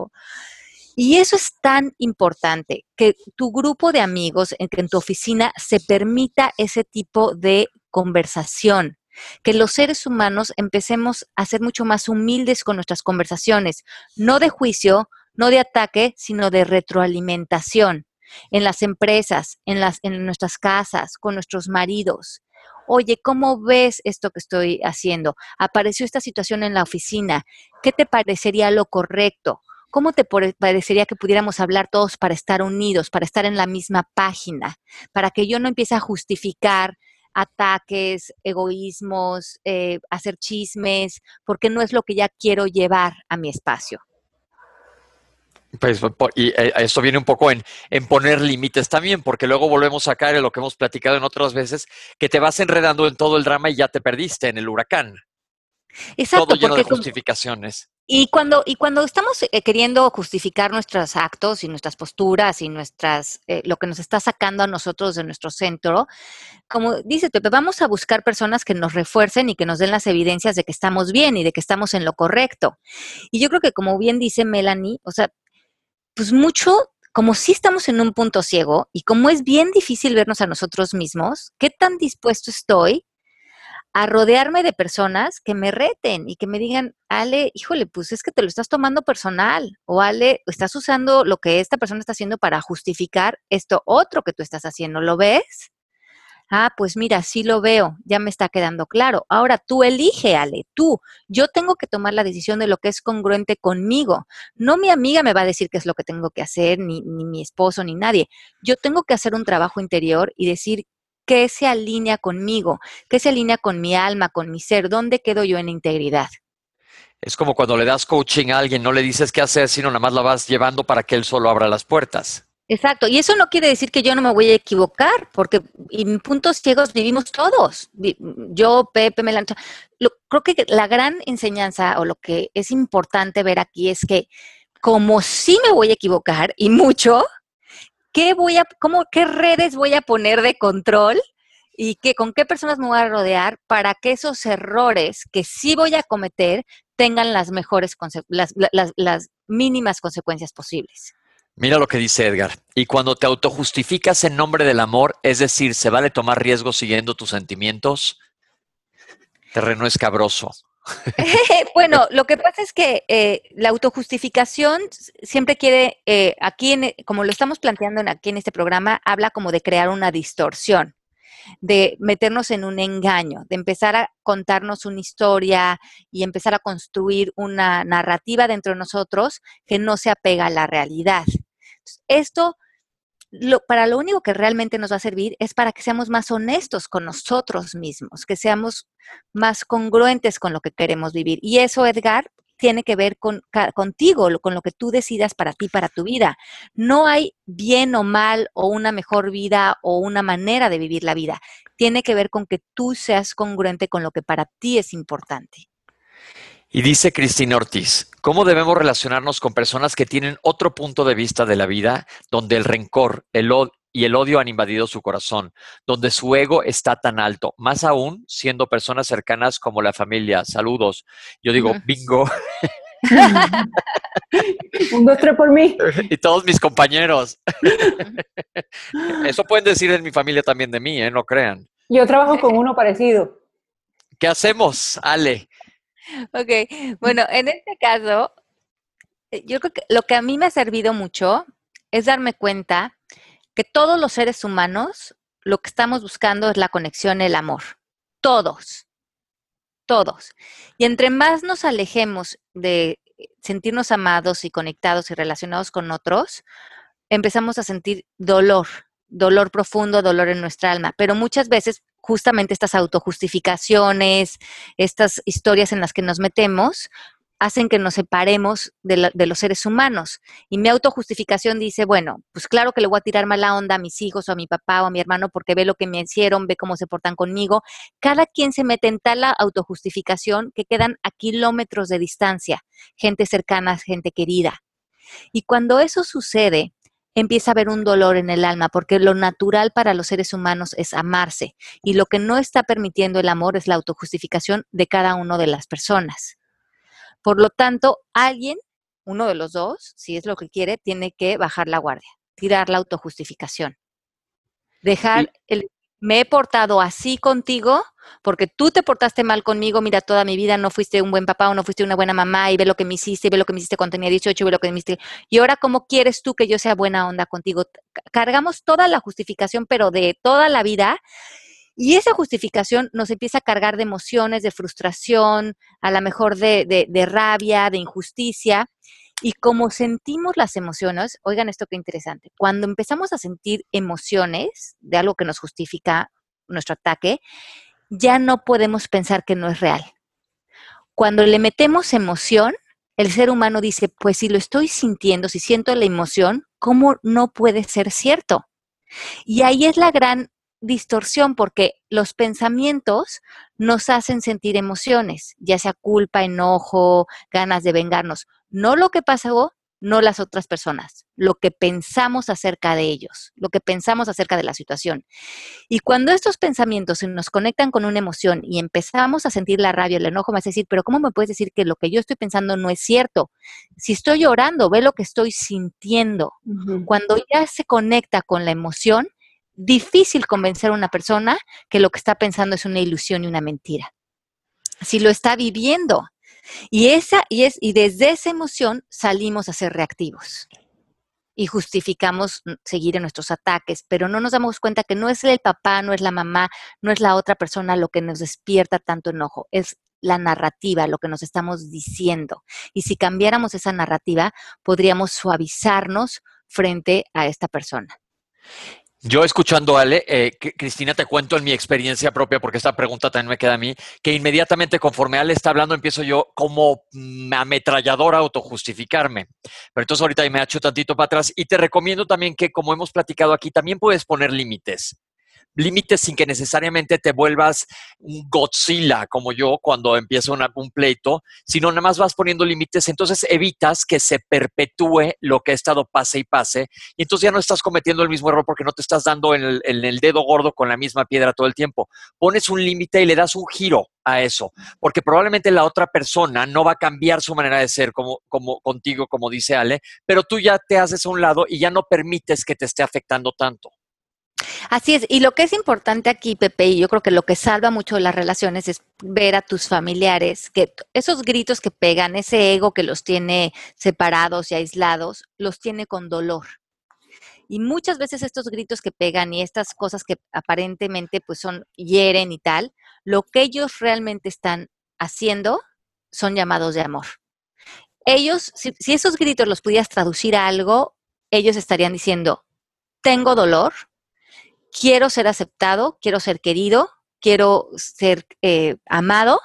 [0.96, 5.80] y eso es tan importante, que tu grupo de amigos, en, en tu oficina, se
[5.80, 8.98] permita ese tipo de conversación,
[9.44, 13.84] que los seres humanos empecemos a ser mucho más humildes con nuestras conversaciones,
[14.16, 18.06] no de juicio, no de ataque, sino de retroalimentación
[18.50, 22.42] en las empresas, en, las, en nuestras casas, con nuestros maridos.
[22.88, 25.36] Oye, ¿cómo ves esto que estoy haciendo?
[25.58, 27.44] Apareció esta situación en la oficina.
[27.82, 29.60] ¿Qué te parecería lo correcto?
[29.92, 34.08] ¿cómo te parecería que pudiéramos hablar todos para estar unidos, para estar en la misma
[34.14, 34.76] página,
[35.12, 36.96] para que yo no empiece a justificar
[37.34, 43.48] ataques, egoísmos, eh, hacer chismes, porque no es lo que ya quiero llevar a mi
[43.48, 44.00] espacio?
[45.78, 46.00] Pues,
[46.34, 50.16] y eh, esto viene un poco en, en poner límites también, porque luego volvemos a
[50.16, 51.86] caer en lo que hemos platicado en otras veces,
[52.18, 55.14] que te vas enredando en todo el drama y ya te perdiste en el huracán.
[56.16, 57.88] Exacto, todo lleno de justificaciones.
[58.06, 63.40] Y cuando, y cuando estamos eh, queriendo justificar nuestros actos y nuestras posturas y nuestras,
[63.46, 66.08] eh, lo que nos está sacando a nosotros de nuestro centro,
[66.68, 70.06] como dice Pepe, vamos a buscar personas que nos refuercen y que nos den las
[70.08, 72.76] evidencias de que estamos bien y de que estamos en lo correcto.
[73.30, 75.30] Y yo creo que como bien dice Melanie, o sea,
[76.14, 76.76] pues mucho,
[77.12, 80.92] como si estamos en un punto ciego y como es bien difícil vernos a nosotros
[80.92, 83.04] mismos, ¿qué tan dispuesto estoy
[83.92, 88.22] a rodearme de personas que me reten y que me digan, Ale, híjole, pues es
[88.22, 92.12] que te lo estás tomando personal, o Ale, estás usando lo que esta persona está
[92.12, 95.70] haciendo para justificar esto otro que tú estás haciendo, ¿lo ves?
[96.50, 99.24] Ah, pues mira, sí lo veo, ya me está quedando claro.
[99.30, 101.00] Ahora tú elige, Ale, tú.
[101.26, 104.26] Yo tengo que tomar la decisión de lo que es congruente conmigo.
[104.54, 107.00] No mi amiga me va a decir qué es lo que tengo que hacer, ni,
[107.02, 108.28] ni mi esposo, ni nadie.
[108.62, 110.84] Yo tengo que hacer un trabajo interior y decir
[111.32, 112.78] qué se alinea conmigo,
[113.08, 116.28] qué se alinea con mi alma, con mi ser, dónde quedo yo en integridad.
[117.22, 119.98] Es como cuando le das coaching a alguien, no le dices qué hacer, sino nada
[119.98, 122.46] más la vas llevando para que él solo abra las puertas.
[122.68, 126.20] Exacto, y eso no quiere decir que yo no me voy a equivocar, porque en
[126.20, 127.88] puntos ciegos vivimos todos.
[127.94, 129.56] Yo, Pepe, Melancha.
[130.28, 134.28] Creo que la gran enseñanza o lo que es importante ver aquí es que
[134.82, 137.24] como sí me voy a equivocar y mucho,
[138.12, 141.20] ¿qué voy a, cómo, qué redes voy a poner de control
[141.76, 145.74] y qué, con qué personas me voy a rodear para que esos errores que sí
[145.74, 146.64] voy a cometer
[146.96, 147.96] tengan las mejores,
[148.28, 151.14] las, las, las mínimas consecuencias posibles.
[151.54, 152.58] Mira lo que dice Edgar.
[152.74, 157.14] Y cuando te autojustificas en nombre del amor, es decir, se vale tomar riesgos siguiendo
[157.14, 158.18] tus sentimientos,
[159.52, 160.50] terreno escabroso.
[161.74, 164.80] bueno, lo que pasa es que eh, la autojustificación
[165.22, 169.52] siempre quiere, eh, aquí, en, como lo estamos planteando aquí en este programa, habla como
[169.52, 170.94] de crear una distorsión,
[171.60, 175.80] de meternos en un engaño, de empezar a contarnos una historia
[176.10, 180.66] y empezar a construir una narrativa dentro de nosotros que no se apega a la
[180.66, 181.24] realidad.
[182.08, 182.56] Esto
[183.66, 186.88] para lo único que realmente nos va a servir es para que seamos más honestos
[186.88, 188.88] con nosotros mismos, que seamos
[189.32, 191.38] más congruentes con lo que queremos vivir.
[191.42, 192.30] Y eso, Edgar,
[192.62, 193.42] tiene que ver con,
[193.74, 196.36] contigo, con lo que tú decidas para ti, para tu vida.
[196.74, 201.14] No hay bien o mal o una mejor vida o una manera de vivir la
[201.14, 201.40] vida.
[201.76, 205.70] Tiene que ver con que tú seas congruente con lo que para ti es importante.
[206.68, 211.44] Y dice Cristina Ortiz, ¿cómo debemos relacionarnos con personas que tienen otro punto de vista
[211.44, 213.52] de la vida, donde el rencor el
[213.94, 215.52] y el odio han invadido su corazón,
[215.86, 220.46] donde su ego está tan alto, más aún siendo personas cercanas como la familia?
[220.46, 221.04] Saludos.
[221.42, 222.24] Yo digo, bingo.
[224.92, 225.76] Un, dos, tres por mí.
[226.10, 227.38] Y todos mis compañeros.
[229.26, 231.10] Eso pueden decir en mi familia también de mí, ¿eh?
[231.10, 231.66] No crean.
[231.88, 233.40] Yo trabajo con uno parecido.
[234.18, 235.48] ¿Qué hacemos, Ale?
[236.32, 238.32] Ok, bueno, en este caso,
[239.30, 241.46] eh, yo creo que lo que a mí me ha servido mucho
[241.90, 242.98] es darme cuenta
[243.54, 247.62] que todos los seres humanos lo que estamos buscando es la conexión, el amor.
[248.20, 248.86] Todos,
[249.86, 250.30] todos.
[250.78, 253.00] Y entre más nos alejemos de
[253.40, 256.44] sentirnos amados y conectados y relacionados con otros,
[257.08, 258.68] empezamos a sentir dolor,
[259.08, 260.92] dolor profundo, dolor en nuestra alma.
[260.96, 264.38] Pero muchas veces justamente estas autojustificaciones,
[264.76, 266.90] estas historias en las que nos metemos,
[267.38, 270.20] hacen que nos separemos de, los seres humanos.
[270.48, 273.78] Y mi autojustificación dice, bueno, pues claro que le voy a tirar mala onda a
[273.78, 275.98] mis hijos o a mi papá o a mi hermano porque ve lo que me
[275.98, 277.62] hicieron, ve cómo se portan conmigo.
[277.98, 282.62] Cada quien se mete en tal autojustificación que quedan a kilómetros de distancia,
[282.94, 284.62] gente cercana, gente querida.
[285.32, 286.74] Y cuando eso sucede,
[287.14, 290.74] empieza a haber un dolor en el alma, porque lo natural para los seres humanos
[290.78, 295.14] es amarse y lo que no está permitiendo el amor es la autojustificación de cada
[295.14, 296.38] una de las personas.
[297.22, 298.56] Por lo tanto, alguien,
[299.04, 302.68] uno de los dos, si es lo que quiere, tiene que bajar la guardia, tirar
[302.68, 303.76] la autojustificación.
[304.82, 305.70] Dejar el
[306.02, 307.84] me he portado así contigo
[308.22, 311.48] porque tú te portaste mal conmigo, mira, toda mi vida no fuiste un buen papá
[311.48, 313.44] o no fuiste una buena mamá y ve lo que me hiciste, y ve lo
[313.44, 314.98] que me hiciste cuando tenía 18, ve lo que me hiciste.
[315.30, 317.64] Y ahora, ¿cómo quieres tú que yo sea buena onda contigo?
[318.10, 320.98] Cargamos toda la justificación, pero de toda la vida.
[321.76, 326.86] Y esa justificación nos empieza a cargar de emociones, de frustración, a lo mejor de,
[326.88, 328.66] de rabia, de injusticia.
[329.22, 334.96] Y como sentimos las emociones, oigan esto qué interesante, cuando empezamos a sentir emociones de
[334.98, 336.10] algo que nos justifica
[336.48, 337.20] nuestro ataque,
[337.88, 339.84] ya no podemos pensar que no es real.
[340.94, 342.54] Cuando le metemos emoción,
[342.96, 347.28] el ser humano dice, pues si lo estoy sintiendo, si siento la emoción, ¿cómo no
[347.28, 348.46] puede ser cierto?
[349.24, 353.20] Y ahí es la gran distorsión porque los pensamientos
[353.56, 358.26] nos hacen sentir emociones, ya sea culpa, enojo, ganas de vengarnos.
[358.52, 363.48] No lo que pasó, no las otras personas, lo que pensamos acerca de ellos, lo
[363.48, 365.04] que pensamos acerca de la situación.
[365.68, 369.72] Y cuando estos pensamientos se nos conectan con una emoción y empezamos a sentir la
[369.72, 372.14] rabia, el enojo, a decir, pero ¿cómo me puedes decir que lo que yo estoy
[372.14, 373.32] pensando no es cierto?
[373.76, 376.34] Si estoy llorando, ve lo que estoy sintiendo.
[376.84, 379.08] Cuando ya se conecta con la emoción,
[379.54, 381.38] difícil convencer a una persona
[381.68, 383.92] que lo que está pensando es una ilusión y una mentira.
[384.80, 386.04] Si lo está viviendo.
[386.70, 390.48] Y, esa, y, es, y desde esa emoción salimos a ser reactivos
[391.34, 395.38] y justificamos seguir en nuestros ataques, pero no nos damos cuenta que no es el
[395.38, 396.50] papá, no es la mamá,
[396.82, 400.98] no es la otra persona lo que nos despierta tanto enojo, es la narrativa, lo
[400.98, 402.42] que nos estamos diciendo.
[402.74, 404.32] Y si cambiáramos esa narrativa,
[404.62, 407.96] podríamos suavizarnos frente a esta persona.
[409.04, 413.10] Yo escuchando a Ale, eh, Cristina, te cuento en mi experiencia propia, porque esta pregunta
[413.10, 416.84] también me queda a mí, que inmediatamente conforme Ale está hablando, empiezo yo como
[417.32, 419.26] ametralladora a autojustificarme.
[419.74, 422.72] Pero entonces ahorita me ha hecho tantito para atrás y te recomiendo también que, como
[422.72, 424.96] hemos platicado aquí, también puedes poner límites
[425.54, 427.66] límites sin que necesariamente te vuelvas
[427.98, 433.26] un Godzilla como yo cuando empiezo un pleito, sino nada más vas poniendo límites, entonces
[433.28, 437.38] evitas que se perpetúe lo que ha estado pase y pase, y entonces ya no
[437.38, 440.68] estás cometiendo el mismo error porque no te estás dando en el, dedo gordo con
[440.68, 441.88] la misma piedra todo el tiempo.
[442.18, 446.46] Pones un límite y le das un giro a eso, porque probablemente la otra persona
[446.46, 450.22] no va a cambiar su manera de ser como, como contigo, como dice Ale, pero
[450.22, 453.32] tú ya te haces a un lado y ya no permites que te esté afectando
[453.36, 453.70] tanto.
[454.70, 457.36] Así es, y lo que es importante aquí, Pepe, y yo creo que lo que
[457.36, 462.54] salva mucho las relaciones es ver a tus familiares, que esos gritos que pegan, ese
[462.54, 466.46] ego que los tiene separados y aislados, los tiene con dolor.
[467.48, 472.32] Y muchas veces estos gritos que pegan y estas cosas que aparentemente pues son hieren
[472.32, 472.72] y tal,
[473.04, 475.60] lo que ellos realmente están haciendo
[476.10, 477.06] son llamados de amor.
[478.04, 480.96] Ellos, si, si esos gritos los pudieras traducir a algo,
[481.30, 482.44] ellos estarían diciendo,
[483.02, 483.72] tengo dolor,
[484.72, 486.88] quiero ser aceptado, quiero ser querido,
[487.20, 489.40] quiero ser eh, amado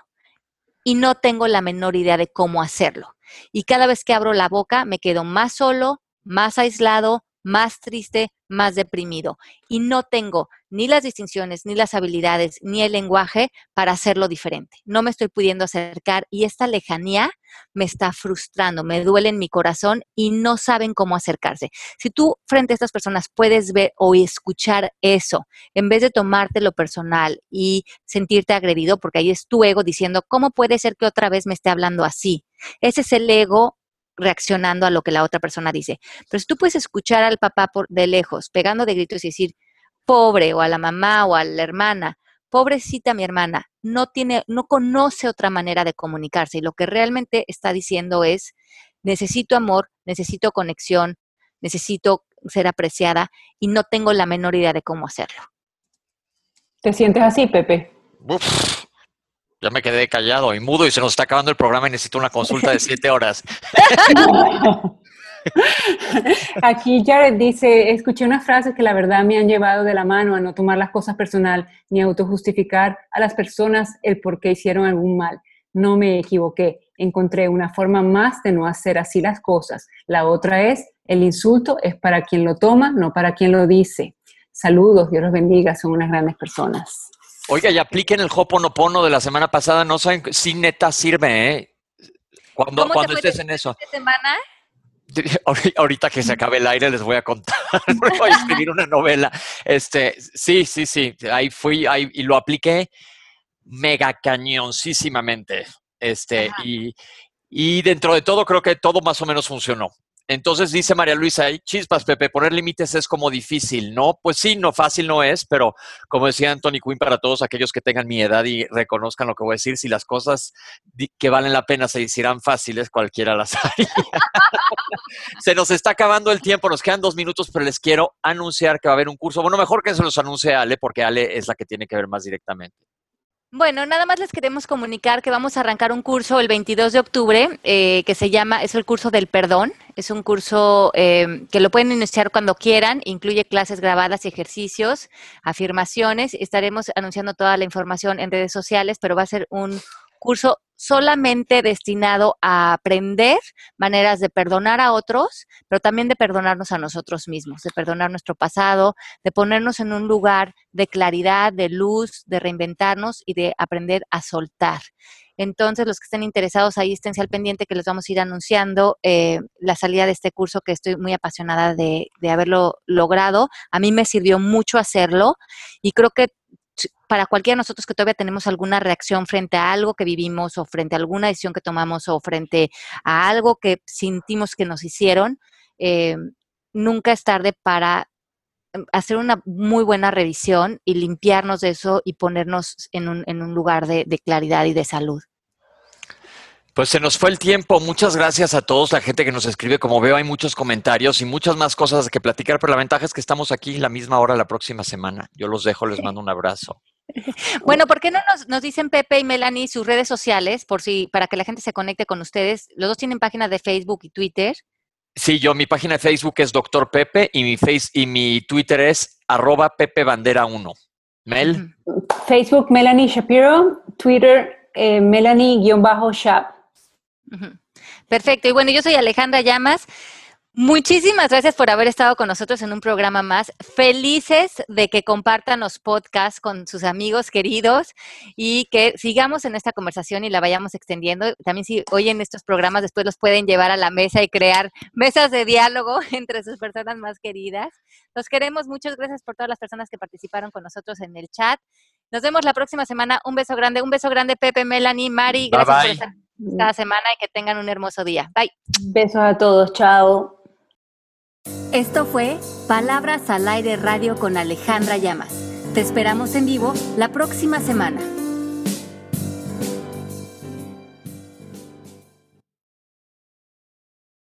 [0.84, 3.16] y no tengo la menor idea de cómo hacerlo.
[3.52, 8.28] Y cada vez que abro la boca me quedo más solo, más aislado, más triste,
[8.50, 9.38] más deprimido.
[9.70, 14.78] Y no tengo ni las distinciones, ni las habilidades, ni el lenguaje para hacerlo diferente.
[14.84, 17.32] No me estoy pudiendo acercar y esta lejanía
[17.74, 21.70] me está frustrando, me duele en mi corazón y no saben cómo acercarse.
[21.98, 26.60] Si tú frente a estas personas puedes ver o escuchar eso, en vez de tomarte
[26.60, 31.06] lo personal y sentirte agredido, porque ahí es tu ego diciendo, ¿cómo puede ser que
[31.06, 32.44] otra vez me esté hablando así?
[32.82, 33.77] Ese es el ego
[34.18, 36.00] reaccionando a lo que la otra persona dice.
[36.30, 39.52] Pero si tú puedes escuchar al papá por, de lejos, pegando de gritos y decir,
[40.06, 42.18] pobre, o a la mamá o a la hermana,
[42.50, 47.44] pobrecita mi hermana, no tiene, no conoce otra manera de comunicarse y lo que realmente
[47.48, 48.54] está diciendo es,
[49.04, 51.16] necesito amor, necesito conexión,
[51.62, 55.42] necesito ser apreciada y no tengo la menor idea de cómo hacerlo.
[56.82, 57.92] ¿Te sientes así, Pepe?
[59.60, 62.20] Ya me quedé callado y mudo y se nos está acabando el programa y necesito
[62.20, 63.42] una consulta de siete horas.
[66.62, 70.36] Aquí Jared dice, escuché unas frases que la verdad me han llevado de la mano
[70.36, 74.86] a no tomar las cosas personal ni autojustificar a las personas el por qué hicieron
[74.86, 75.42] algún mal.
[75.74, 79.88] No me equivoqué, encontré una forma más de no hacer así las cosas.
[80.06, 84.14] La otra es, el insulto es para quien lo toma, no para quien lo dice.
[84.52, 87.10] Saludos, Dios los bendiga, son unas grandes personas.
[87.50, 91.76] Oiga, y apliquen el Hoponopono de la semana pasada, no saben si neta sirve, ¿eh?
[92.54, 93.76] Cuando, cuando estés en eso.
[93.92, 94.38] semana?
[95.78, 97.56] Ahorita que se acabe el aire les voy a contar,
[98.20, 99.32] voy a escribir una novela.
[99.64, 102.90] Este, sí, sí, sí, ahí fui ahí, y lo apliqué
[103.64, 105.66] mega cañoncísimamente.
[106.00, 106.94] Este, y,
[107.50, 109.92] y dentro de todo creo que todo más o menos funcionó.
[110.30, 114.20] Entonces dice María Luisa, chispas, Pepe, poner límites es como difícil, ¿no?
[114.22, 115.74] Pues sí, no fácil no es, pero
[116.10, 119.46] como decía Anthony Quinn, para todos aquellos que tengan mi edad y reconozcan lo que
[119.46, 120.52] voy a decir, si las cosas
[121.18, 123.90] que valen la pena se hicieran fáciles, cualquiera las haría.
[125.40, 128.90] se nos está acabando el tiempo, nos quedan dos minutos, pero les quiero anunciar que
[128.90, 129.42] va a haber un curso.
[129.42, 132.08] Bueno, mejor que se los anuncie Ale, porque Ale es la que tiene que ver
[132.08, 132.76] más directamente.
[133.50, 137.00] Bueno, nada más les queremos comunicar que vamos a arrancar un curso el 22 de
[137.00, 139.72] octubre eh, que se llama, es el curso del perdón.
[139.96, 145.10] Es un curso eh, que lo pueden iniciar cuando quieran, incluye clases grabadas y ejercicios,
[145.44, 146.34] afirmaciones.
[146.34, 149.80] Estaremos anunciando toda la información en redes sociales, pero va a ser un
[150.20, 153.40] curso solamente destinado a aprender
[153.78, 158.36] maneras de perdonar a otros, pero también de perdonarnos a nosotros mismos, de perdonar nuestro
[158.36, 164.04] pasado, de ponernos en un lugar de claridad, de luz, de reinventarnos y de aprender
[164.12, 164.82] a soltar.
[165.40, 168.98] Entonces, los que estén interesados ahí, esténse al pendiente que les vamos a ir anunciando
[169.04, 173.50] eh, la salida de este curso que estoy muy apasionada de, de haberlo logrado.
[173.72, 175.36] A mí me sirvió mucho hacerlo
[175.82, 176.30] y creo que
[177.08, 180.66] para cualquiera de nosotros que todavía tenemos alguna reacción frente a algo que vivimos o
[180.66, 182.70] frente a alguna decisión que tomamos o frente
[183.04, 185.40] a algo que sentimos que nos hicieron,
[185.80, 186.18] eh,
[186.74, 188.10] nunca es tarde para
[188.74, 193.42] em, hacer una muy buena revisión y limpiarnos de eso y ponernos en un, en
[193.42, 195.22] un lugar de, de claridad y de salud.
[196.78, 197.80] Pues se nos fue el tiempo.
[197.80, 199.80] Muchas gracias a todos, la gente que nos escribe.
[199.80, 203.16] Como veo, hay muchos comentarios y muchas más cosas que platicar, pero la ventaja es
[203.16, 205.28] que estamos aquí la misma hora la próxima semana.
[205.34, 206.84] Yo los dejo, les mando un abrazo.
[207.66, 211.10] Bueno, ¿por qué no nos, nos, dicen Pepe y Melanie sus redes sociales por si
[211.12, 212.68] para que la gente se conecte con ustedes?
[212.76, 214.56] Los dos tienen páginas de Facebook y Twitter.
[215.16, 218.82] Sí, yo mi página de Facebook es Doctor Pepe y mi face y mi Twitter
[218.82, 220.74] es arroba Pepe Bandera 1.
[221.26, 221.76] Mel.
[222.28, 226.57] Facebook Melanie Shapiro, Twitter eh, Melanie-Shap.
[228.08, 228.48] Perfecto.
[228.48, 229.86] Y bueno, yo soy Alejandra Llamas.
[230.60, 233.52] Muchísimas gracias por haber estado con nosotros en un programa más.
[233.76, 237.94] Felices de que compartan los podcasts con sus amigos queridos
[238.36, 241.36] y que sigamos en esta conversación y la vayamos extendiendo.
[241.46, 245.30] También si oyen estos programas, después los pueden llevar a la mesa y crear mesas
[245.30, 247.70] de diálogo entre sus personas más queridas.
[248.16, 248.66] Los queremos.
[248.66, 251.60] Muchas gracias por todas las personas que participaron con nosotros en el chat.
[252.10, 253.22] Nos vemos la próxima semana.
[253.26, 255.52] Un beso grande, un beso grande, Pepe, Melanie, Mari.
[255.52, 256.27] Gracias bye, por estar
[256.58, 258.32] cada semana y que tengan un hermoso día.
[258.36, 258.52] Bye.
[258.82, 259.74] Besos a todos.
[259.74, 260.44] Chao.
[261.72, 265.34] Esto fue Palabras al Aire Radio con Alejandra Llamas.
[265.74, 268.02] Te esperamos en vivo la próxima semana.